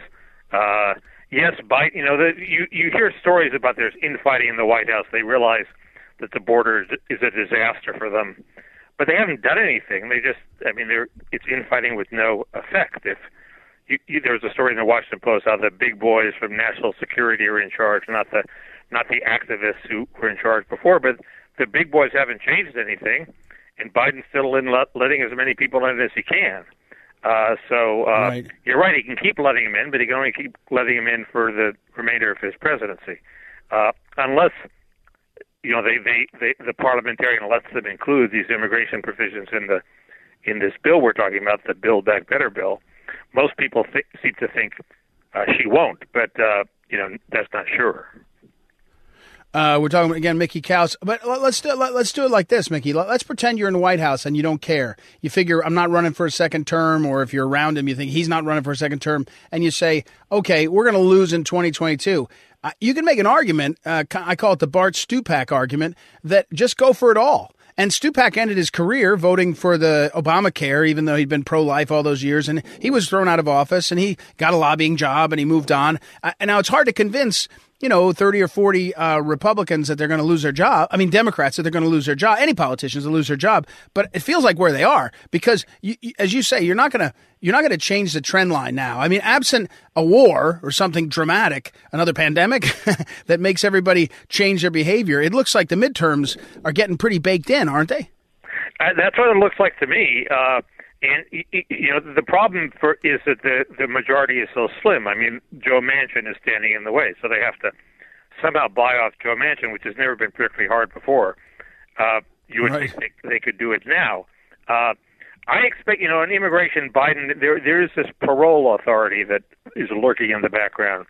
Uh, 0.52 0.94
yes, 1.30 1.54
Biden. 1.62 1.94
You 1.94 2.04
know, 2.04 2.16
the, 2.16 2.32
you 2.38 2.66
you 2.70 2.90
hear 2.90 3.12
stories 3.20 3.52
about 3.54 3.76
there's 3.76 3.94
infighting 4.02 4.48
in 4.48 4.56
the 4.56 4.66
White 4.66 4.90
House. 4.90 5.06
They 5.12 5.22
realize 5.22 5.66
that 6.18 6.32
the 6.32 6.40
border 6.40 6.86
is 7.08 7.22
a 7.22 7.30
disaster 7.30 7.94
for 7.96 8.10
them 8.10 8.44
but 9.00 9.06
they 9.06 9.16
haven't 9.16 9.40
done 9.40 9.56
anything. 9.56 10.10
They 10.10 10.20
just, 10.20 10.44
I 10.66 10.72
mean, 10.72 10.88
they're 10.88 11.08
it's 11.32 11.46
infighting 11.50 11.96
with 11.96 12.08
no 12.12 12.46
effect. 12.52 13.06
If 13.06 13.16
you, 13.88 13.98
you, 14.06 14.20
there 14.20 14.34
was 14.34 14.44
a 14.44 14.52
story 14.52 14.72
in 14.72 14.76
the 14.76 14.84
Washington 14.84 15.20
Post 15.20 15.46
how 15.46 15.56
the 15.56 15.70
big 15.70 15.98
boys 15.98 16.34
from 16.38 16.54
national 16.54 16.92
security 17.00 17.46
are 17.46 17.58
in 17.58 17.70
charge, 17.70 18.02
not 18.10 18.30
the 18.30 18.42
not 18.90 19.06
the 19.08 19.20
activists 19.26 19.88
who 19.88 20.08
were 20.20 20.28
in 20.28 20.36
charge 20.36 20.68
before, 20.68 21.00
but 21.00 21.16
the 21.58 21.66
big 21.66 21.90
boys 21.90 22.10
haven't 22.12 22.40
changed 22.40 22.76
anything, 22.76 23.32
and 23.78 23.92
Biden's 23.92 24.24
still 24.28 24.54
in 24.56 24.70
let, 24.70 24.88
letting 24.94 25.22
as 25.22 25.36
many 25.36 25.54
people 25.54 25.84
in 25.84 26.00
as 26.00 26.10
he 26.14 26.22
can. 26.22 26.64
Uh, 27.22 27.56
so 27.68 28.04
uh, 28.04 28.30
right. 28.32 28.46
you're 28.64 28.78
right; 28.78 28.94
he 28.94 29.02
can 29.02 29.16
keep 29.16 29.38
letting 29.38 29.66
him 29.66 29.74
in, 29.74 29.90
but 29.90 30.00
he 30.00 30.06
can 30.06 30.16
only 30.16 30.32
keep 30.32 30.56
letting 30.70 30.96
him 30.96 31.06
in 31.06 31.26
for 31.30 31.52
the 31.52 31.72
remainder 31.96 32.32
of 32.32 32.38
his 32.38 32.54
presidency, 32.58 33.20
uh, 33.70 33.92
unless 34.16 34.52
you 35.62 35.72
know, 35.72 35.82
they, 35.82 35.98
they, 36.02 36.26
they 36.38 36.54
the 36.64 36.72
parliamentarian 36.72 37.48
lets 37.50 37.66
them 37.74 37.86
include 37.86 38.32
these 38.32 38.46
immigration 38.48 39.02
provisions 39.02 39.48
in 39.52 39.66
the 39.66 39.80
in 40.44 40.58
this 40.58 40.72
bill 40.82 41.00
we're 41.02 41.12
talking 41.12 41.42
about, 41.42 41.60
the 41.66 41.74
Build 41.74 42.06
Back 42.06 42.28
Better 42.28 42.48
bill. 42.48 42.80
Most 43.34 43.58
people 43.58 43.84
th- 43.84 44.06
seem 44.22 44.32
to 44.40 44.48
think 44.48 44.72
uh, 45.34 45.44
she 45.58 45.66
won't, 45.66 46.04
but 46.14 46.30
uh, 46.40 46.64
you 46.88 46.96
know 46.96 47.16
that's 47.30 47.48
not 47.52 47.66
sure. 47.68 48.06
Uh, 49.52 49.78
we're 49.80 49.88
talking 49.88 50.14
again, 50.14 50.38
Mickey 50.38 50.62
Kaus. 50.62 50.96
But 51.02 51.26
let's 51.26 51.60
do 51.60 51.74
let, 51.74 51.92
us 51.94 52.12
do 52.12 52.24
it 52.24 52.30
like 52.30 52.48
this, 52.48 52.70
Mickey. 52.70 52.92
Let's 52.92 53.24
pretend 53.24 53.58
you're 53.58 53.68
in 53.68 53.74
the 53.74 53.80
White 53.80 54.00
House 54.00 54.24
and 54.24 54.36
you 54.36 54.42
don't 54.42 54.62
care. 54.62 54.96
You 55.20 55.30
figure 55.30 55.64
I'm 55.64 55.74
not 55.74 55.90
running 55.90 56.12
for 56.12 56.24
a 56.26 56.30
second 56.30 56.66
term, 56.66 57.04
or 57.04 57.22
if 57.22 57.32
you're 57.32 57.48
around 57.48 57.76
him, 57.76 57.88
you 57.88 57.96
think 57.96 58.12
he's 58.12 58.28
not 58.28 58.44
running 58.44 58.62
for 58.62 58.70
a 58.70 58.76
second 58.76 59.02
term, 59.02 59.26
and 59.50 59.64
you 59.64 59.70
say, 59.70 60.04
okay, 60.30 60.68
we're 60.68 60.84
going 60.84 60.94
to 60.94 61.00
lose 61.00 61.32
in 61.32 61.44
2022 61.44 62.28
you 62.80 62.94
can 62.94 63.04
make 63.04 63.18
an 63.18 63.26
argument. 63.26 63.78
Uh, 63.84 64.04
I 64.14 64.36
call 64.36 64.52
it 64.52 64.58
the 64.58 64.66
Bart 64.66 64.94
Stupak 64.94 65.52
argument 65.52 65.96
that 66.24 66.46
just 66.52 66.76
go 66.76 66.92
for 66.92 67.10
it 67.10 67.16
all. 67.16 67.52
And 67.76 67.90
Stupak 67.90 68.36
ended 68.36 68.58
his 68.58 68.68
career 68.68 69.16
voting 69.16 69.54
for 69.54 69.78
the 69.78 70.10
Obamacare, 70.14 70.86
even 70.86 71.06
though 71.06 71.16
he'd 71.16 71.30
been 71.30 71.44
pro 71.44 71.62
life 71.62 71.90
all 71.90 72.02
those 72.02 72.22
years. 72.22 72.48
And 72.48 72.62
he 72.78 72.90
was 72.90 73.08
thrown 73.08 73.28
out 73.28 73.38
of 73.38 73.48
office 73.48 73.90
and 73.90 73.98
he 73.98 74.18
got 74.36 74.52
a 74.52 74.56
lobbying 74.56 74.96
job 74.96 75.32
and 75.32 75.38
he 75.38 75.46
moved 75.46 75.72
on. 75.72 75.98
Uh, 76.22 76.32
and 76.38 76.48
now 76.48 76.58
it's 76.58 76.68
hard 76.68 76.86
to 76.86 76.92
convince 76.92 77.48
you 77.80 77.88
know, 77.88 78.12
30 78.12 78.42
or 78.42 78.48
40 78.48 78.94
uh, 78.94 79.18
Republicans 79.20 79.88
that 79.88 79.96
they're 79.96 80.08
going 80.08 80.20
to 80.20 80.26
lose 80.26 80.42
their 80.42 80.52
job. 80.52 80.88
I 80.90 80.96
mean, 80.96 81.10
Democrats 81.10 81.56
that 81.56 81.62
they're 81.62 81.72
going 81.72 81.84
to 81.84 81.90
lose 81.90 82.06
their 82.06 82.14
job. 82.14 82.38
Any 82.38 82.54
politicians 82.54 83.04
that 83.04 83.10
lose 83.10 83.28
their 83.28 83.36
job. 83.36 83.66
But 83.94 84.10
it 84.12 84.20
feels 84.20 84.44
like 84.44 84.58
where 84.58 84.72
they 84.72 84.84
are 84.84 85.10
because, 85.30 85.64
you, 85.80 85.96
as 86.18 86.32
you 86.32 86.42
say, 86.42 86.60
you're 86.60 86.74
not 86.74 86.92
going 86.92 87.08
to 87.08 87.14
you're 87.40 87.52
not 87.54 87.62
going 87.62 87.70
to 87.70 87.78
change 87.78 88.12
the 88.12 88.20
trend 88.20 88.52
line 88.52 88.74
now. 88.74 89.00
I 89.00 89.08
mean, 89.08 89.20
absent 89.22 89.70
a 89.96 90.04
war 90.04 90.60
or 90.62 90.70
something 90.70 91.08
dramatic, 91.08 91.72
another 91.90 92.12
pandemic 92.12 92.76
that 93.26 93.40
makes 93.40 93.64
everybody 93.64 94.10
change 94.28 94.60
their 94.60 94.70
behavior, 94.70 95.22
it 95.22 95.32
looks 95.32 95.54
like 95.54 95.70
the 95.70 95.74
midterms 95.76 96.36
are 96.64 96.72
getting 96.72 96.98
pretty 96.98 97.18
baked 97.18 97.48
in, 97.48 97.66
aren't 97.66 97.88
they? 97.88 98.10
Uh, 98.78 98.90
that's 98.96 99.16
what 99.16 99.34
it 99.34 99.38
looks 99.38 99.58
like 99.58 99.78
to 99.78 99.86
me. 99.86 100.26
Uh, 100.30 100.60
and 101.02 101.24
you 101.30 101.90
know 101.90 102.00
the 102.00 102.22
problem 102.22 102.72
for 102.78 102.98
is 103.02 103.20
that 103.26 103.42
the 103.42 103.64
the 103.78 103.86
majority 103.86 104.40
is 104.40 104.48
so 104.52 104.68
slim. 104.82 105.06
I 105.06 105.14
mean, 105.14 105.40
Joe 105.58 105.80
Manchin 105.80 106.30
is 106.30 106.36
standing 106.42 106.72
in 106.72 106.84
the 106.84 106.92
way, 106.92 107.14
so 107.22 107.28
they 107.28 107.40
have 107.40 107.58
to 107.60 107.70
somehow 108.42 108.68
buy 108.68 108.96
off 108.96 109.14
Joe 109.22 109.34
Manchin, 109.34 109.72
which 109.72 109.82
has 109.84 109.94
never 109.96 110.16
been 110.16 110.30
particularly 110.30 110.68
hard 110.68 110.92
before. 110.92 111.36
Uh, 111.98 112.20
you 112.48 112.62
would 112.62 112.72
right. 112.72 112.90
think 112.90 113.12
they, 113.22 113.28
they 113.28 113.40
could 113.40 113.58
do 113.58 113.72
it 113.72 113.82
now. 113.86 114.26
Uh, 114.68 114.94
I 115.48 115.60
expect, 115.64 116.00
you 116.00 116.08
know, 116.08 116.22
in 116.22 116.30
immigration, 116.30 116.90
Biden 116.92 117.40
there 117.40 117.58
there 117.58 117.82
is 117.82 117.90
this 117.96 118.06
parole 118.20 118.74
authority 118.74 119.24
that 119.24 119.42
is 119.76 119.88
lurking 119.90 120.30
in 120.30 120.42
the 120.42 120.50
background. 120.50 121.06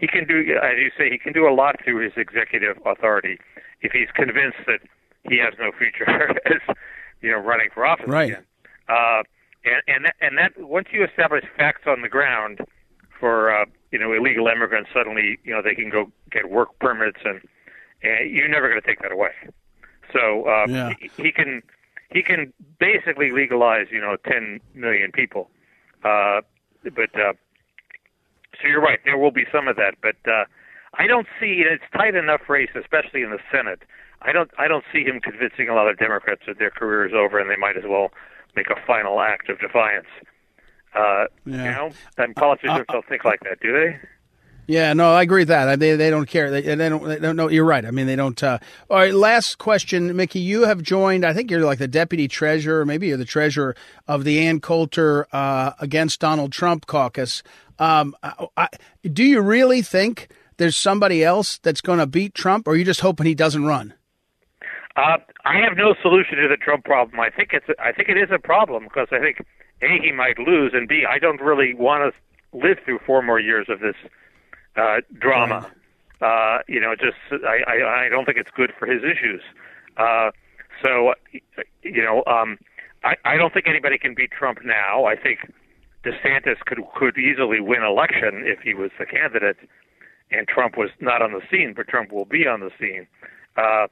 He 0.00 0.06
can 0.08 0.26
do, 0.26 0.40
as 0.40 0.78
you 0.78 0.90
say, 0.96 1.10
he 1.10 1.18
can 1.18 1.32
do 1.32 1.46
a 1.46 1.54
lot 1.54 1.76
through 1.84 2.02
his 2.02 2.12
executive 2.16 2.78
authority. 2.84 3.38
if 3.80 3.92
he's 3.92 4.08
convinced 4.14 4.58
that 4.66 4.80
he 5.28 5.38
has 5.38 5.54
no 5.58 5.70
future 5.76 6.08
as 6.46 6.76
you 7.20 7.30
know 7.30 7.38
running 7.38 7.68
for 7.72 7.86
office 7.86 8.08
right. 8.08 8.30
again. 8.30 8.44
Uh, 8.88 9.22
and 9.64 9.82
and 9.86 10.04
that, 10.04 10.16
and 10.20 10.38
that 10.38 10.52
once 10.58 10.88
you 10.92 11.04
establish 11.04 11.44
facts 11.56 11.82
on 11.86 12.02
the 12.02 12.08
ground 12.08 12.60
for 13.18 13.54
uh, 13.54 13.64
you 13.90 13.98
know 13.98 14.12
illegal 14.12 14.46
immigrants, 14.48 14.90
suddenly 14.92 15.38
you 15.44 15.52
know 15.52 15.62
they 15.62 15.74
can 15.74 15.90
go 15.90 16.10
get 16.30 16.50
work 16.50 16.78
permits, 16.78 17.20
and, 17.24 17.40
and 18.02 18.30
you're 18.30 18.48
never 18.48 18.68
going 18.68 18.80
to 18.80 18.86
take 18.86 19.00
that 19.02 19.12
away. 19.12 19.32
So 20.12 20.46
uh, 20.46 20.66
Yeah. 20.68 20.90
he, 21.00 21.10
he 21.22 21.32
can 21.32 21.62
he 22.10 22.22
can 22.22 22.52
basically 22.78 23.32
legalize 23.32 23.86
you 23.90 24.00
know 24.00 24.16
10 24.26 24.60
million 24.74 25.10
people, 25.12 25.50
uh, 26.04 26.40
but 26.84 27.14
uh, 27.18 27.32
so 28.60 28.68
you're 28.68 28.80
right. 28.82 29.00
There 29.04 29.18
will 29.18 29.32
be 29.32 29.44
some 29.50 29.68
of 29.68 29.76
that, 29.76 29.94
but 30.02 30.16
uh, 30.30 30.44
I 30.94 31.06
don't 31.06 31.26
see 31.40 31.64
it's 31.66 31.82
tight 31.92 32.14
enough 32.14 32.48
race, 32.48 32.70
especially 32.74 33.22
in 33.22 33.30
the 33.30 33.40
Senate. 33.50 33.82
I 34.22 34.32
don't 34.32 34.50
I 34.58 34.68
don't 34.68 34.84
see 34.92 35.02
him 35.04 35.20
convincing 35.20 35.68
a 35.68 35.74
lot 35.74 35.88
of 35.88 35.98
Democrats 35.98 36.42
that 36.46 36.58
their 36.58 36.70
career 36.70 37.06
is 37.06 37.12
over 37.14 37.38
and 37.38 37.50
they 37.50 37.56
might 37.56 37.76
as 37.76 37.84
well 37.86 38.10
make 38.56 38.68
a 38.70 38.76
final 38.86 39.20
act 39.20 39.48
of 39.48 39.58
defiance. 39.60 40.06
Uh, 40.94 41.26
You 41.44 41.56
Yeah. 41.56 41.70
know, 41.74 41.90
and 42.18 42.34
politicians 42.36 42.86
don't 42.90 43.06
think 43.08 43.24
like 43.24 43.40
that, 43.40 43.58
do 43.60 43.72
they? 43.72 43.98
Yeah, 44.66 44.94
no, 44.94 45.12
I 45.12 45.22
agree 45.22 45.42
with 45.42 45.48
that. 45.48 45.78
They 45.78 45.94
they 45.94 46.08
don't 46.08 46.24
care. 46.26 46.50
They, 46.50 46.62
they 46.62 46.88
don't. 46.88 47.06
They 47.06 47.18
don't 47.18 47.36
know. 47.36 47.50
You're 47.50 47.66
right. 47.66 47.84
I 47.84 47.90
mean, 47.90 48.06
they 48.06 48.16
don't. 48.16 48.42
Uh, 48.42 48.58
all 48.88 48.96
right. 48.96 49.12
Last 49.12 49.58
question, 49.58 50.16
Mickey. 50.16 50.38
You 50.38 50.62
have 50.64 50.80
joined. 50.80 51.26
I 51.26 51.34
think 51.34 51.50
you're 51.50 51.60
like 51.66 51.78
the 51.78 51.88
deputy 51.88 52.28
treasurer. 52.28 52.86
Maybe 52.86 53.08
you're 53.08 53.18
the 53.18 53.26
treasurer 53.26 53.76
of 54.08 54.24
the 54.24 54.46
Ann 54.46 54.60
Coulter 54.60 55.26
uh, 55.32 55.72
against 55.80 56.18
Donald 56.20 56.50
Trump 56.52 56.86
caucus. 56.86 57.42
Um, 57.78 58.16
I, 58.22 58.46
I, 58.56 58.68
do 59.12 59.22
you 59.22 59.42
really 59.42 59.82
think 59.82 60.28
there's 60.56 60.76
somebody 60.78 61.22
else 61.22 61.58
that's 61.58 61.82
going 61.82 61.98
to 61.98 62.06
beat 62.06 62.32
Trump, 62.34 62.66
or 62.66 62.70
are 62.70 62.76
you 62.76 62.86
just 62.86 63.00
hoping 63.00 63.26
he 63.26 63.34
doesn't 63.34 63.66
run? 63.66 63.92
Uh, 64.96 65.18
I 65.44 65.56
have 65.58 65.76
no 65.76 65.94
solution 66.00 66.38
to 66.38 66.48
the 66.48 66.56
Trump 66.56 66.84
problem. 66.84 67.20
I 67.20 67.30
think 67.30 67.50
it's 67.52 67.66
I 67.78 67.92
think 67.92 68.08
it 68.08 68.16
is 68.16 68.30
a 68.32 68.38
problem 68.38 68.84
because 68.84 69.08
I 69.12 69.18
think 69.18 69.44
a 69.82 69.98
he 70.02 70.12
might 70.12 70.38
lose, 70.38 70.72
and 70.74 70.88
b 70.88 71.04
I 71.08 71.18
don't 71.18 71.40
really 71.40 71.74
want 71.74 72.14
to 72.14 72.58
live 72.58 72.78
through 72.84 73.00
four 73.04 73.22
more 73.22 73.40
years 73.40 73.66
of 73.68 73.80
this 73.80 73.96
uh, 74.76 75.00
drama. 75.18 75.70
Uh, 76.20 76.58
you 76.66 76.80
know, 76.80 76.94
just 76.94 77.18
I, 77.44 77.58
I 77.66 78.06
I 78.06 78.08
don't 78.08 78.24
think 78.24 78.38
it's 78.38 78.50
good 78.56 78.72
for 78.78 78.86
his 78.86 79.02
issues. 79.02 79.42
Uh, 79.96 80.30
so 80.82 81.14
you 81.82 82.02
know, 82.02 82.24
um, 82.26 82.58
I 83.02 83.16
I 83.24 83.36
don't 83.36 83.52
think 83.52 83.66
anybody 83.68 83.98
can 83.98 84.14
beat 84.14 84.30
Trump 84.30 84.60
now. 84.64 85.04
I 85.04 85.16
think 85.16 85.40
DeSantis 86.04 86.60
could 86.64 86.78
could 86.94 87.18
easily 87.18 87.60
win 87.60 87.82
election 87.82 88.44
if 88.46 88.60
he 88.60 88.72
was 88.72 88.90
the 88.98 89.04
candidate, 89.04 89.58
and 90.30 90.48
Trump 90.48 90.78
was 90.78 90.88
not 91.00 91.20
on 91.20 91.32
the 91.32 91.42
scene, 91.50 91.74
but 91.76 91.88
Trump 91.88 92.12
will 92.12 92.24
be 92.24 92.46
on 92.46 92.60
the 92.60 92.70
scene. 92.78 93.06
Uh, 93.58 93.88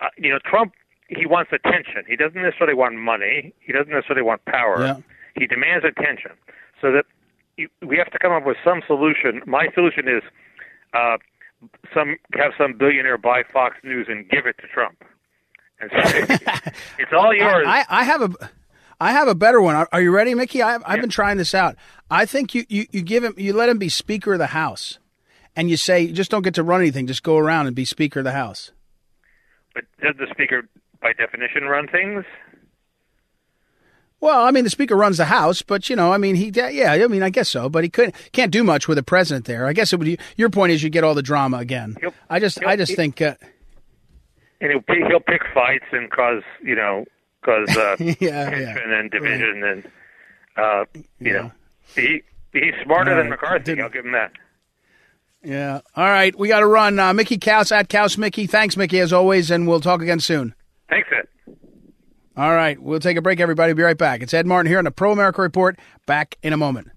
uh, 0.00 0.08
you 0.16 0.30
know, 0.30 0.38
Trump 0.44 0.72
he 1.08 1.26
wants 1.26 1.52
attention. 1.52 2.04
He 2.08 2.16
doesn't 2.16 2.40
necessarily 2.40 2.74
want 2.74 2.96
money. 2.96 3.54
He 3.60 3.72
doesn't 3.72 3.92
necessarily 3.92 4.22
want 4.22 4.44
power. 4.46 4.80
Yeah. 4.80 4.96
He 5.36 5.46
demands 5.46 5.84
attention. 5.84 6.32
So 6.80 6.92
that 6.92 7.04
you, 7.56 7.68
we 7.86 7.96
have 7.98 8.10
to 8.10 8.18
come 8.18 8.32
up 8.32 8.44
with 8.46 8.56
some 8.64 8.82
solution. 8.86 9.42
My 9.46 9.68
solution 9.74 10.08
is 10.08 10.22
uh, 10.92 11.18
some 11.92 12.16
have 12.34 12.52
some 12.58 12.74
billionaire 12.74 13.18
buy 13.18 13.42
Fox 13.52 13.76
News 13.84 14.06
and 14.08 14.28
give 14.28 14.46
it 14.46 14.56
to 14.58 14.66
Trump. 14.66 15.04
And 15.80 15.90
so 15.90 16.00
it's 16.98 17.12
all 17.12 17.34
yours. 17.34 17.66
I, 17.66 17.84
I 17.88 18.04
have 18.04 18.22
a. 18.22 18.50
I 19.00 19.10
have 19.10 19.26
a 19.26 19.34
better 19.34 19.60
one. 19.60 19.74
Are, 19.74 19.88
are 19.90 20.00
you 20.00 20.12
ready, 20.12 20.34
Mickey? 20.34 20.62
I, 20.62 20.78
I've 20.86 21.00
been 21.00 21.10
trying 21.10 21.36
this 21.36 21.52
out. 21.52 21.74
I 22.10 22.26
think 22.26 22.54
you, 22.54 22.64
you, 22.68 22.86
you 22.92 23.02
give 23.02 23.24
him, 23.24 23.34
you 23.36 23.52
let 23.52 23.68
him 23.68 23.76
be 23.76 23.88
Speaker 23.88 24.34
of 24.34 24.38
the 24.38 24.46
House, 24.46 25.00
and 25.56 25.68
you 25.68 25.76
say, 25.76 26.12
just 26.12 26.30
don't 26.30 26.42
get 26.42 26.54
to 26.54 26.62
run 26.62 26.80
anything. 26.80 27.08
Just 27.08 27.24
go 27.24 27.36
around 27.36 27.66
and 27.66 27.74
be 27.74 27.84
Speaker 27.84 28.20
of 28.20 28.24
the 28.24 28.32
House. 28.32 28.70
but 29.74 29.84
does 30.00 30.14
the 30.16 30.28
speaker, 30.30 30.68
by 31.04 31.12
definition, 31.12 31.64
run 31.64 31.86
things? 31.86 32.24
Well, 34.20 34.44
I 34.46 34.50
mean, 34.52 34.64
the 34.64 34.70
speaker 34.70 34.96
runs 34.96 35.18
the 35.18 35.26
House, 35.26 35.60
but 35.60 35.90
you 35.90 35.96
know, 35.96 36.10
I 36.12 36.16
mean, 36.16 36.34
he, 36.34 36.48
yeah, 36.48 36.92
I 36.92 37.06
mean, 37.08 37.22
I 37.22 37.28
guess 37.28 37.48
so, 37.50 37.68
but 37.68 37.84
he 37.84 37.90
couldn't, 37.90 38.14
can't 38.32 38.50
do 38.50 38.64
much 38.64 38.88
with 38.88 38.96
a 38.96 39.02
president 39.02 39.44
there. 39.44 39.66
I 39.66 39.74
guess 39.74 39.92
it 39.92 39.98
would. 39.98 40.18
Your 40.36 40.48
point 40.48 40.72
is, 40.72 40.82
you 40.82 40.88
get 40.88 41.04
all 41.04 41.14
the 41.14 41.22
drama 41.22 41.58
again. 41.58 41.96
Yep. 42.02 42.14
I 42.30 42.40
just. 42.40 42.64
I 42.64 42.74
just 42.76 42.96
think, 42.96 43.20
uh, 43.20 43.34
And 44.62 44.70
he'll 44.72 44.80
pick, 44.80 45.04
he'll 45.06 45.20
pick 45.20 45.42
fights 45.52 45.84
and 45.92 46.10
cause 46.10 46.42
you 46.62 46.74
know 46.74 47.04
cause 47.44 47.68
uh, 47.76 47.96
Yeah, 47.98 48.14
yeah. 48.18 48.78
and 48.98 49.10
division 49.10 49.62
and 49.62 49.84
uh, 50.56 50.84
you 50.94 51.04
Yeah. 51.20 51.32
know 51.32 51.52
he 51.94 52.22
he's 52.54 52.72
smarter 52.82 53.14
than. 53.14 53.28
McCarthy. 53.28 53.78
I'll 53.78 53.90
give 53.90 54.06
him 54.06 54.12
that. 54.12 54.32
yeah. 55.42 55.80
All 55.94 56.06
right, 56.08 56.34
we 56.38 56.48
got 56.48 56.60
to 56.60 56.66
run. 56.66 56.98
Uh, 56.98 57.12
Mickey 57.12 57.36
Kaus 57.36 57.70
at 57.72 57.90
Kaus 57.90 58.16
Mickey. 58.16 58.46
Thanks, 58.46 58.74
Mickey, 58.78 59.00
as 59.00 59.12
always, 59.12 59.50
and 59.50 59.68
we'll 59.68 59.80
talk 59.82 60.00
again 60.00 60.20
soon. 60.20 60.54
Thanks, 60.88 61.08
Ed. 61.12 61.56
All 62.36 62.50
right, 62.50 62.80
we'll 62.80 63.00
take 63.00 63.16
a 63.16 63.22
break, 63.22 63.38
everybody. 63.40 63.72
Be 63.74 63.82
right 63.82 63.96
back. 63.96 64.20
It's 64.22 64.34
Ed 64.34 64.46
Martin 64.46 64.68
here 64.68 64.78
on 64.78 64.84
the 64.84 64.90
Pro 64.90 65.12
America 65.12 65.40
Report. 65.40 65.78
Back 66.06 66.36
in 66.42 66.52
a 66.52 66.56
moment. 66.56 66.88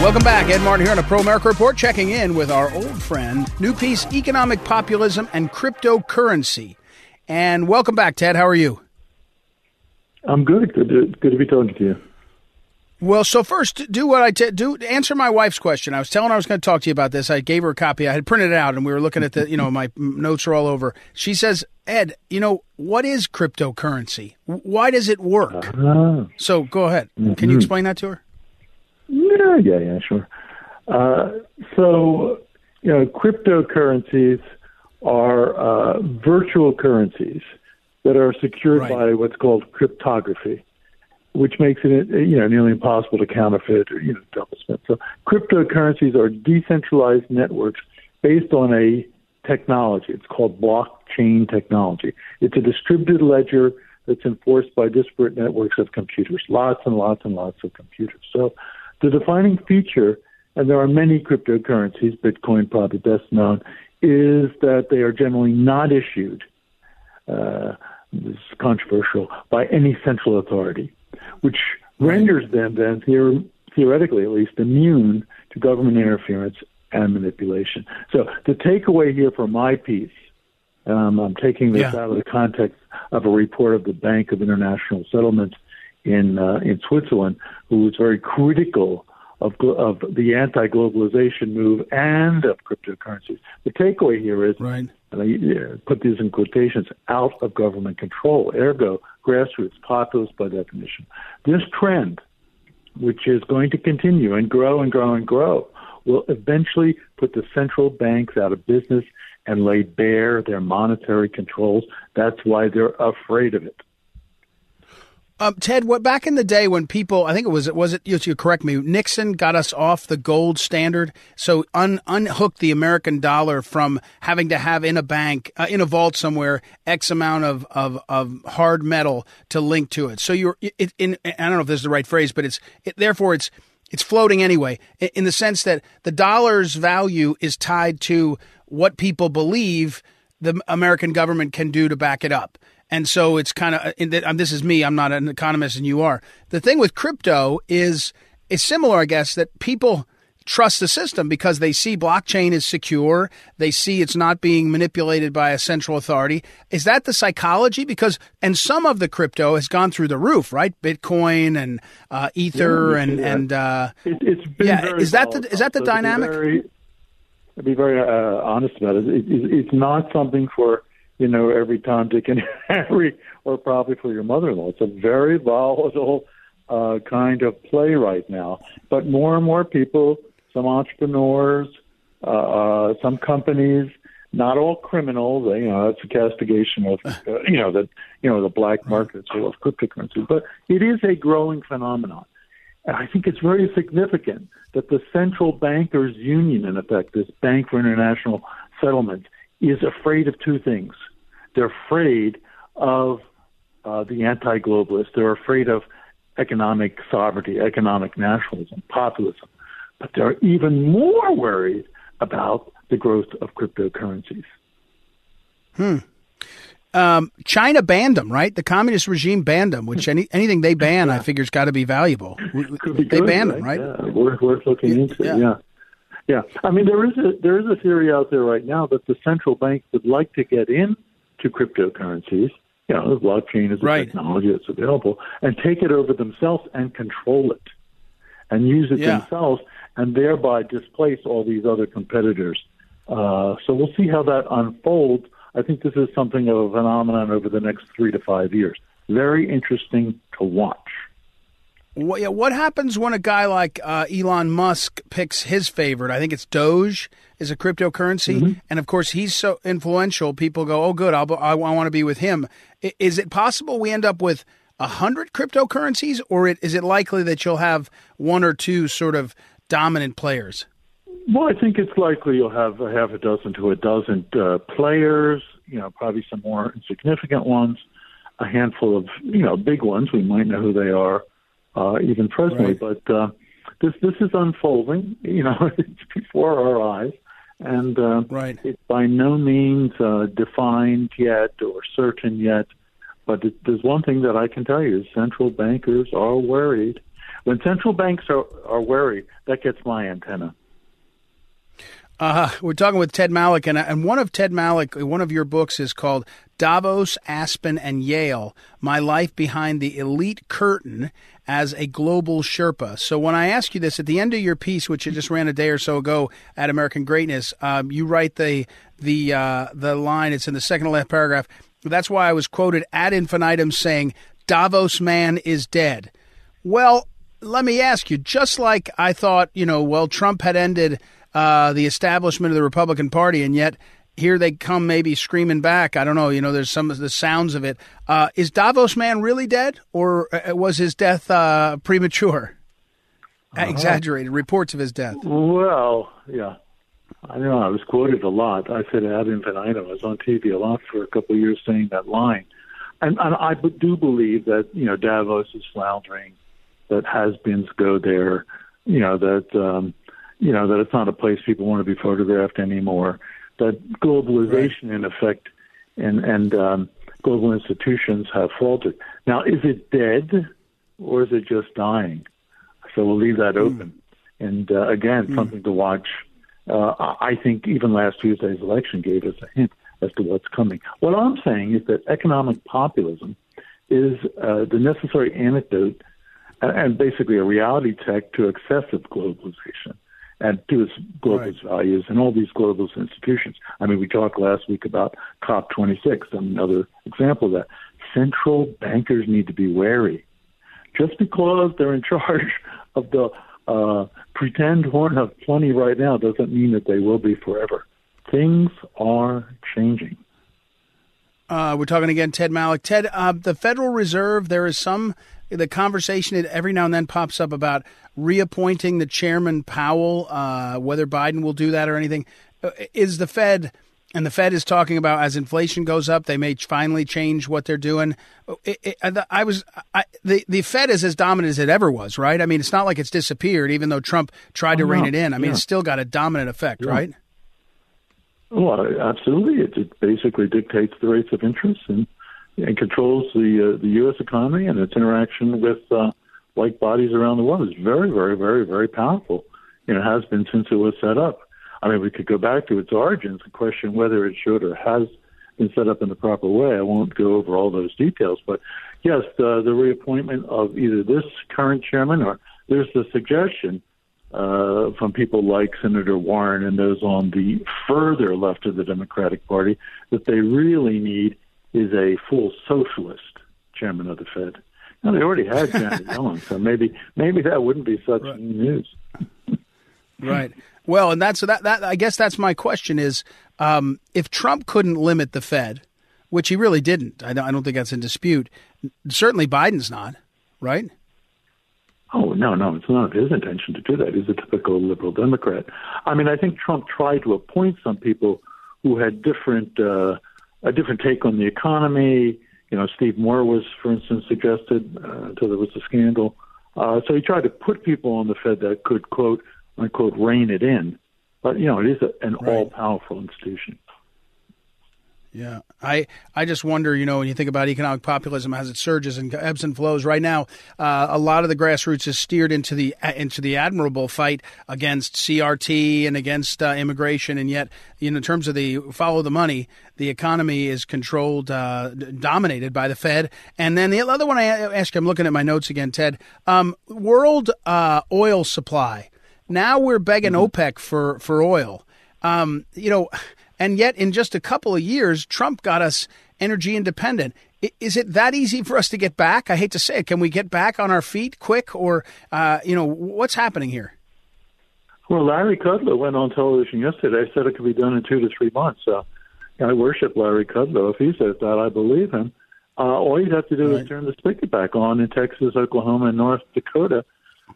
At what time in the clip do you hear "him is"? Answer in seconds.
262.18-263.18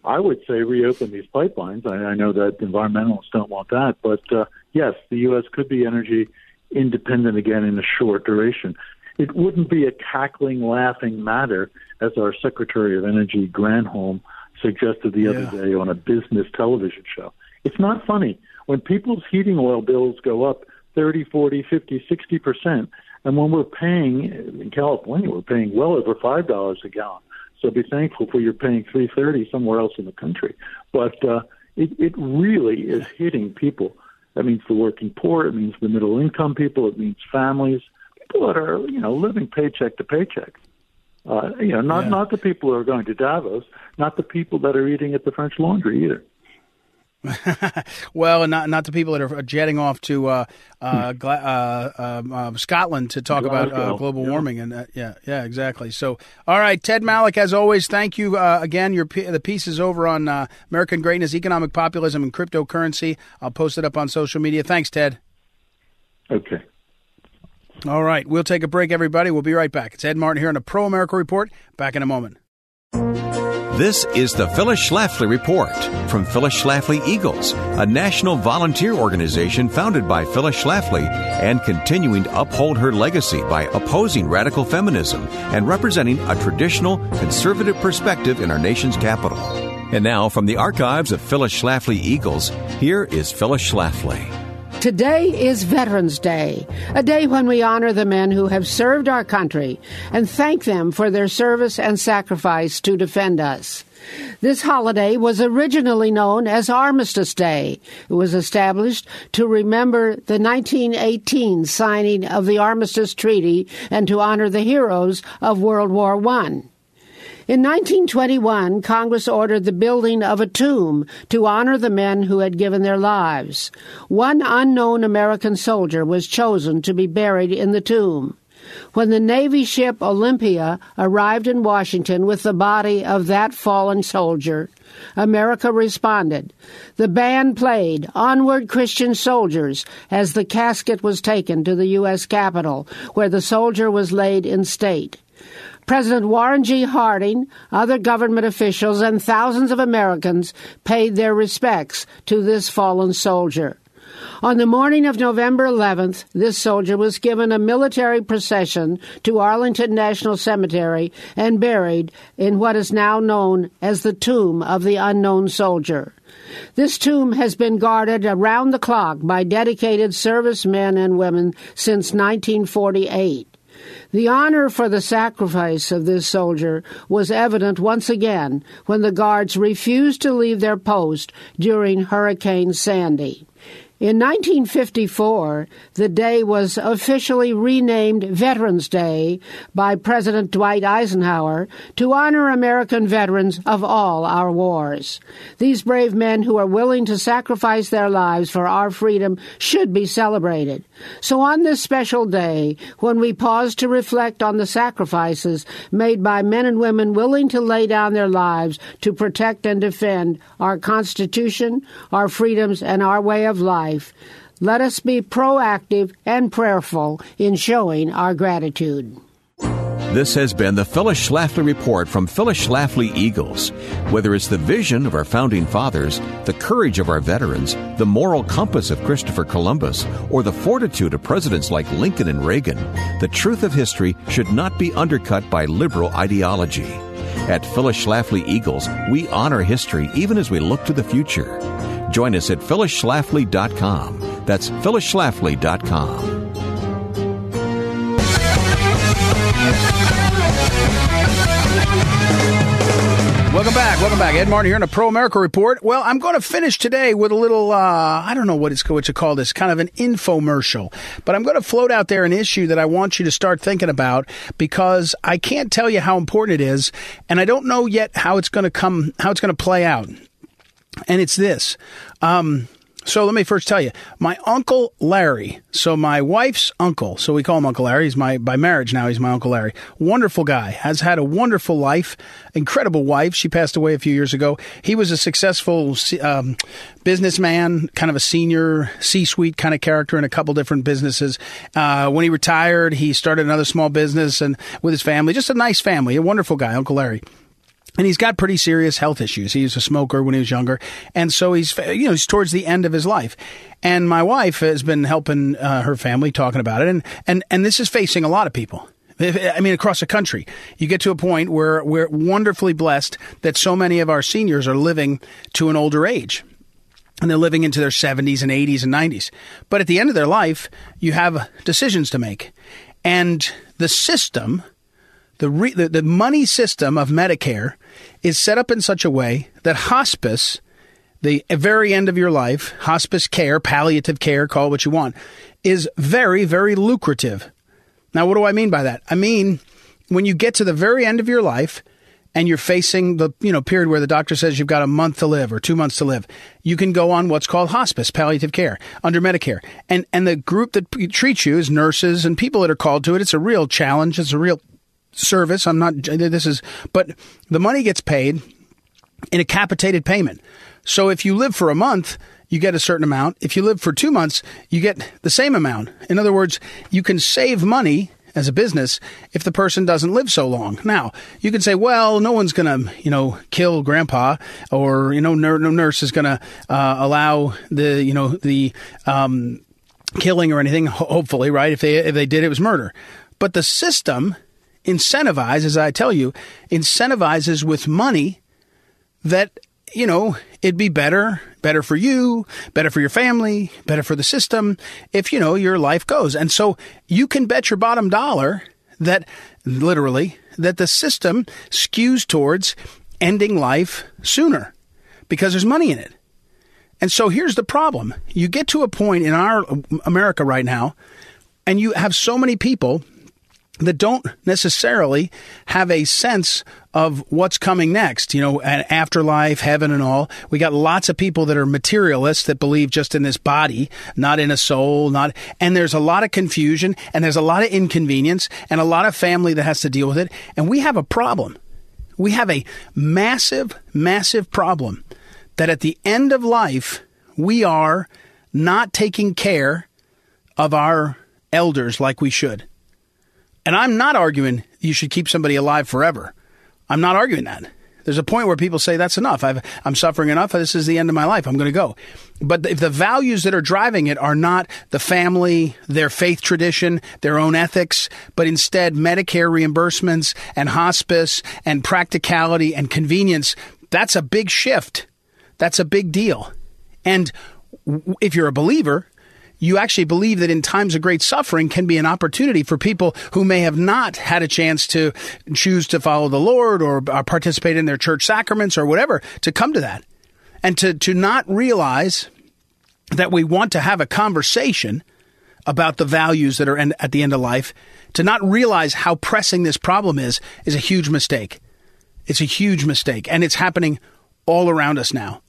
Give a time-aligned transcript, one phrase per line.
[0.04, 1.86] I would say reopen these pipelines.
[1.86, 5.44] I, I know that environmentalists don't want that, but uh, yes, the U.S.
[5.52, 6.28] could be energy
[6.70, 8.74] independent again in a short duration.
[9.18, 14.20] It wouldn't be a cackling, laughing matter, as our Secretary of Energy Granholm
[14.61, 15.30] suggested the yeah.
[15.30, 17.32] other day on a business television show.
[17.64, 22.90] It's not funny when people's heating oil bills go up 30, 40, 50, 60 percent,
[23.24, 27.22] and when we're paying in California, we're paying well over five dollars a gallon
[27.62, 30.54] so be thankful for you're paying 330 somewhere else in the country.
[30.92, 31.42] But uh,
[31.76, 33.96] it, it really is hitting people.
[34.35, 35.47] That means the working poor.
[35.47, 36.88] It means the middle income people.
[36.88, 37.83] It means families,
[38.21, 40.55] people that are you know living paycheck to paycheck.
[41.29, 42.11] Uh, you know, not yeah.
[42.11, 43.64] not the people who are going to Davos,
[43.99, 46.25] not the people that are eating at the French Laundry either.
[48.14, 50.44] well, not not the people that are jetting off to uh,
[50.80, 51.26] uh, hmm.
[51.26, 53.70] uh, um, uh Scotland to talk Glasgow.
[53.70, 54.30] about uh, global yeah.
[54.30, 55.90] warming, and uh, yeah, yeah, exactly.
[55.92, 58.92] So, all right, Ted Malloch, as always, thank you again.
[58.92, 60.28] Your the piece is over on
[60.70, 63.16] American greatness, economic populism, and cryptocurrency.
[63.40, 64.64] I'll post it up on social media.
[64.64, 65.18] Thanks, Ted.
[66.30, 66.62] Okay.
[67.87, 69.30] All right, we'll take a break, everybody.
[69.30, 69.94] We'll be right back.
[69.94, 71.50] It's Ed Martin here on the Pro America Report.
[71.76, 72.38] Back in a moment.
[73.78, 75.74] This is the Phyllis Schlafly Report
[76.11, 82.38] from Phyllis Schlafly Eagles, a national volunteer organization founded by Phyllis Schlafly and continuing to
[82.38, 88.58] uphold her legacy by opposing radical feminism and representing a traditional conservative perspective in our
[88.58, 89.38] nation's capital.
[89.38, 94.41] And now, from the archives of Phyllis Schlafly Eagles, here is Phyllis Schlafly.
[94.83, 99.23] Today is Veterans Day, a day when we honor the men who have served our
[99.23, 99.79] country
[100.11, 103.85] and thank them for their service and sacrifice to defend us.
[104.40, 107.79] This holiday was originally known as Armistice Day.
[108.11, 114.51] It was established to remember the 1918 signing of the Armistice Treaty and to honor
[114.51, 116.62] the heroes of World War I.
[117.48, 122.57] In 1921, Congress ordered the building of a tomb to honor the men who had
[122.57, 123.72] given their lives.
[124.07, 128.37] One unknown American soldier was chosen to be buried in the tomb.
[128.94, 134.70] When the Navy ship Olympia arrived in Washington with the body of that fallen soldier,
[135.16, 136.53] America responded.
[136.95, 142.24] The band played Onward Christian Soldiers as the casket was taken to the U.S.
[142.24, 145.18] Capitol, where the soldier was laid in state.
[145.87, 146.85] President Warren G.
[146.85, 150.55] Harding, other government officials, and thousands of Americans
[150.85, 153.78] paid their respects to this fallen soldier.
[154.43, 159.95] On the morning of November 11th, this soldier was given a military procession to Arlington
[159.95, 165.49] National Cemetery and buried in what is now known as the Tomb of the Unknown
[165.49, 166.14] Soldier.
[166.74, 173.51] This tomb has been guarded around the clock by dedicated servicemen and women since 1948.
[174.12, 179.56] The honor for the sacrifice of this soldier was evident once again when the guards
[179.56, 183.46] refused to leave their post during Hurricane Sandy.
[184.02, 189.38] In 1954, the day was officially renamed Veterans Day
[189.76, 195.20] by President Dwight Eisenhower to honor American veterans of all our wars.
[195.58, 200.04] These brave men who are willing to sacrifice their lives for our freedom should be
[200.04, 200.84] celebrated.
[201.20, 206.42] So on this special day, when we pause to reflect on the sacrifices made by
[206.42, 211.86] men and women willing to lay down their lives to protect and defend our Constitution,
[212.12, 214.12] our freedoms, and our way of life,
[214.61, 219.16] let us be proactive and prayerful in showing our gratitude.
[220.12, 223.70] This has been the Phyllis Schlafly Report from Phyllis Schlafly Eagles.
[224.10, 228.44] Whether it's the vision of our founding fathers, the courage of our veterans, the moral
[228.44, 232.76] compass of Christopher Columbus, or the fortitude of presidents like Lincoln and Reagan,
[233.20, 236.92] the truth of history should not be undercut by liberal ideology.
[237.48, 241.58] At Phyllis Schlafly Eagles, we honor history even as we look to the future.
[242.10, 244.44] Join us at phyllisschlafly.com.
[244.44, 246.41] That's phyllisschlafly.com.
[253.62, 254.00] Welcome back.
[254.00, 254.34] Welcome back.
[254.34, 255.84] Ed Martin here in a Pro America Report.
[255.84, 258.88] Well, I'm going to finish today with a little, uh, I don't know what it's,
[258.88, 260.92] what to call this, kind of an infomercial.
[261.24, 263.60] But I'm going to float out there an issue that I want you to start
[263.60, 266.90] thinking about because I can't tell you how important it is.
[267.28, 269.84] And I don't know yet how it's going to come, how it's going to play
[269.84, 270.08] out.
[271.06, 271.76] And it's this.
[272.20, 272.66] Um,
[273.05, 275.61] so let me first tell you, my uncle Larry.
[275.72, 277.16] So my wife's uncle.
[277.16, 278.05] So we call him Uncle Larry.
[278.05, 279.09] He's my by marriage now.
[279.09, 279.72] He's my Uncle Larry.
[279.98, 280.70] Wonderful guy.
[280.70, 282.16] Has had a wonderful life.
[282.55, 283.34] Incredible wife.
[283.34, 284.57] She passed away a few years ago.
[284.82, 286.57] He was a successful um,
[287.03, 291.38] businessman, kind of a senior C-suite kind of character in a couple different businesses.
[291.74, 295.32] Uh, when he retired, he started another small business and with his family.
[295.32, 296.16] Just a nice family.
[296.16, 297.22] A wonderful guy, Uncle Larry
[297.99, 299.53] and he's got pretty serious health issues.
[299.53, 300.80] He was a smoker when he was younger,
[301.14, 303.36] and so he's you know he's towards the end of his life.
[303.82, 307.64] And my wife has been helping uh, her family talking about it, and and and
[307.64, 308.88] this is facing a lot of people.
[309.20, 310.47] I mean, across the country,
[310.78, 314.66] you get to a point where we're wonderfully blessed that so many of our seniors
[314.66, 315.20] are living
[315.55, 316.45] to an older age.
[317.20, 319.30] And they're living into their 70s and 80s and 90s.
[319.68, 320.68] But at the end of their life,
[320.99, 322.53] you have decisions to make.
[323.05, 324.64] And the system,
[325.39, 327.74] the, re- the, the money system of Medicare
[328.22, 330.61] is set up in such a way that hospice,
[331.20, 335.16] the very end of your life, hospice care, palliative care, call what you want,
[335.64, 337.51] is very, very lucrative.
[338.14, 339.03] Now, what do I mean by that?
[339.09, 339.61] I mean,
[340.09, 341.83] when you get to the very end of your life
[342.35, 345.18] and you're facing the you know period where the doctor says you've got a month
[345.18, 346.26] to live or two months to live,
[346.62, 349.61] you can go on what's called hospice, palliative care under Medicare.
[349.89, 353.14] And and the group that treats you is nurses and people that are called to
[353.14, 353.20] it.
[353.20, 354.18] It's a real challenge.
[354.18, 354.61] It's a real
[355.12, 355.66] service.
[355.66, 357.10] I'm not, this is, but
[357.50, 358.42] the money gets paid
[359.30, 360.40] in a capitated payment.
[360.84, 363.38] So if you live for a month, you get a certain amount.
[363.40, 365.90] If you live for two months, you get the same amount.
[366.10, 366.60] In other words,
[366.90, 368.98] you can save money as a business
[369.32, 370.78] if the person doesn't live so long.
[370.84, 374.36] Now, you can say, well, no one's going to, you know, kill grandpa
[374.70, 378.72] or, you know, no, nurse is going to uh, allow the, you know, the
[379.06, 379.64] um,
[380.18, 381.72] killing or anything, hopefully, right?
[381.72, 382.92] If they, if they did, it was murder.
[383.38, 384.36] But the system
[384.85, 386.33] incentivize, as I tell you,
[386.70, 388.41] incentivizes with money
[389.24, 389.59] that,
[389.95, 394.22] you know, it'd be better, better for you, better for your family, better for the
[394.22, 394.76] system
[395.12, 396.35] if, you know, your life goes.
[396.35, 396.76] And so
[397.07, 398.62] you can bet your bottom dollar
[398.99, 399.28] that
[399.64, 402.76] literally that the system skews towards
[403.20, 404.74] ending life sooner
[405.28, 406.12] because there's money in it.
[407.01, 408.14] And so here's the problem.
[408.28, 409.64] You get to a point in our
[410.05, 410.95] America right now
[411.66, 413.03] and you have so many people
[413.87, 415.30] that don't necessarily
[415.66, 416.64] have a sense
[416.95, 420.30] of what's coming next, you know, an afterlife, heaven and all.
[420.51, 424.39] We got lots of people that are materialists that believe just in this body, not
[424.39, 427.70] in a soul, not, and there's a lot of confusion and there's a lot of
[427.70, 430.30] inconvenience and a lot of family that has to deal with it.
[430.57, 431.57] And we have a problem.
[432.18, 432.64] We have a
[432.95, 435.05] massive, massive problem
[435.57, 437.01] that at the end of life,
[437.37, 438.09] we are
[438.53, 439.89] not taking care
[440.57, 441.16] of our
[441.53, 442.68] elders like we should.
[443.64, 446.34] And I'm not arguing you should keep somebody alive forever.
[446.88, 447.70] I'm not arguing that.
[448.04, 449.44] There's a point where people say that's enough.
[449.44, 450.52] i am suffering enough.
[450.52, 451.46] This is the end of my life.
[451.46, 451.96] I'm going to go.
[452.40, 457.00] But if the values that are driving it are not the family, their faith tradition,
[457.20, 463.54] their own ethics, but instead Medicare reimbursements and hospice and practicality and convenience,
[463.90, 465.06] that's a big shift.
[465.58, 466.52] That's a big deal.
[467.04, 467.30] And
[468.20, 469.06] if you're a believer,
[469.62, 473.14] you actually believe that in times of great suffering can be an opportunity for people
[473.32, 475.12] who may have not had a chance to
[475.54, 479.52] choose to follow the Lord or uh, participate in their church sacraments or whatever to
[479.52, 480.04] come to that.
[480.64, 482.28] And to, to not realize
[483.12, 485.04] that we want to have a conversation
[485.64, 487.72] about the values that are at the end of life,
[488.14, 491.60] to not realize how pressing this problem is, is a huge mistake.
[492.26, 493.32] It's a huge mistake.
[493.32, 494.00] And it's happening
[494.44, 495.40] all around us now.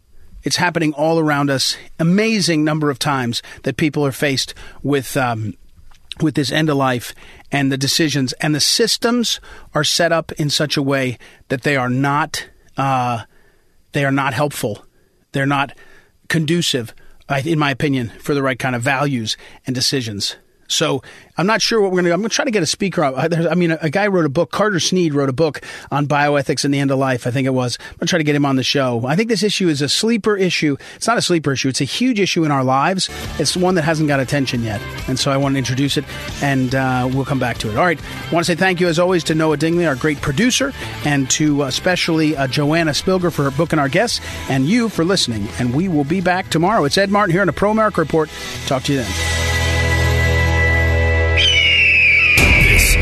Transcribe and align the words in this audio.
It's 0.43 0.57
happening 0.57 0.93
all 0.93 1.19
around 1.19 1.49
us. 1.49 1.77
Amazing 1.99 2.63
number 2.63 2.89
of 2.89 2.99
times 2.99 3.41
that 3.63 3.77
people 3.77 4.05
are 4.05 4.11
faced 4.11 4.53
with 4.81 5.15
um, 5.17 5.55
with 6.21 6.35
this 6.35 6.51
end 6.51 6.69
of 6.69 6.77
life 6.77 7.15
and 7.51 7.71
the 7.71 7.77
decisions 7.77 8.33
and 8.33 8.53
the 8.53 8.59
systems 8.59 9.39
are 9.73 9.83
set 9.83 10.11
up 10.11 10.31
in 10.33 10.49
such 10.49 10.77
a 10.77 10.81
way 10.81 11.17
that 11.47 11.63
they 11.63 11.75
are 11.75 11.89
not 11.89 12.47
uh, 12.77 13.23
they 13.93 14.05
are 14.05 14.11
not 14.11 14.33
helpful. 14.33 14.85
They're 15.31 15.45
not 15.45 15.75
conducive, 16.27 16.93
in 17.43 17.59
my 17.59 17.71
opinion, 17.71 18.11
for 18.19 18.33
the 18.33 18.43
right 18.43 18.59
kind 18.59 18.75
of 18.75 18.81
values 18.81 19.37
and 19.65 19.75
decisions. 19.75 20.35
So 20.73 21.01
I'm 21.37 21.47
not 21.47 21.61
sure 21.61 21.81
what 21.81 21.91
we're 21.91 21.97
going 21.97 22.05
to 22.05 22.09
do. 22.09 22.13
I'm 22.13 22.21
going 22.21 22.29
to 22.29 22.35
try 22.35 22.45
to 22.45 22.51
get 22.51 22.61
a 22.61 22.67
speaker. 22.67 23.03
I 23.03 23.55
mean, 23.55 23.71
a, 23.71 23.89
guy 23.89 24.07
wrote 24.07 24.25
a 24.25 24.29
book. 24.29 24.51
Carter 24.51 24.79
Snead 24.79 25.13
wrote 25.13 25.29
a 25.29 25.33
book 25.33 25.61
on 25.89 26.07
bioethics 26.07 26.63
and 26.63 26.73
the 26.73 26.79
end 26.79 26.91
of 26.91 26.99
life. 26.99 27.25
I 27.25 27.31
think 27.31 27.47
it 27.47 27.51
was. 27.51 27.77
I'm 27.79 27.97
going 27.97 27.99
to 27.99 28.05
try 28.07 28.17
to 28.19 28.23
get 28.23 28.35
him 28.35 28.45
on 28.45 28.55
the 28.55 28.63
show. 28.63 29.05
I 29.05 29.15
think 29.15 29.29
this 29.29 29.41
issue 29.41 29.67
is 29.67 29.81
a 29.81 29.89
sleeper 29.89 30.37
issue. 30.37 30.77
It's 30.95 31.07
not 31.07 31.17
a 31.17 31.21
sleeper 31.21 31.53
issue. 31.53 31.69
It's 31.69 31.81
a 31.81 31.85
huge 31.85 32.19
issue 32.19 32.43
in 32.43 32.51
our 32.51 32.63
lives. 32.63 33.09
It's 33.39 33.57
one 33.57 33.75
that 33.75 33.83
hasn't 33.83 34.07
got 34.07 34.19
attention 34.19 34.63
yet, 34.63 34.81
and 35.07 35.17
so 35.17 35.31
I 35.31 35.37
want 35.37 35.55
to 35.55 35.57
introduce 35.57 35.97
it, 35.97 36.05
and 36.41 36.75
uh, 36.75 37.09
we'll 37.11 37.25
come 37.25 37.39
back 37.39 37.57
to 37.59 37.71
it. 37.71 37.77
All 37.77 37.85
right. 37.85 37.99
I 37.99 38.33
want 38.33 38.45
to 38.45 38.51
say 38.51 38.55
thank 38.55 38.79
you 38.79 38.87
as 38.87 38.99
always 38.99 39.23
to 39.25 39.35
Noah 39.35 39.57
Dingley, 39.57 39.87
our 39.87 39.95
great 39.95 40.21
producer, 40.21 40.71
and 41.05 41.29
to 41.31 41.63
uh, 41.63 41.67
especially 41.67 42.35
uh, 42.37 42.47
Joanna 42.47 42.91
Spilger 42.91 43.31
for 43.31 43.49
booking 43.51 43.79
our 43.79 43.89
guests, 43.89 44.21
and 44.49 44.65
you 44.65 44.89
for 44.89 45.03
listening. 45.03 45.47
And 45.59 45.73
we 45.73 45.87
will 45.87 46.03
be 46.03 46.21
back 46.21 46.49
tomorrow. 46.49 46.85
It's 46.85 46.97
Ed 46.97 47.09
Martin 47.09 47.31
here 47.31 47.41
on 47.41 47.49
a 47.49 47.53
Pro 47.53 47.71
America 47.71 48.01
Report. 48.01 48.29
Talk 48.67 48.83
to 48.83 48.93
you 48.93 48.99
then. 48.99 49.52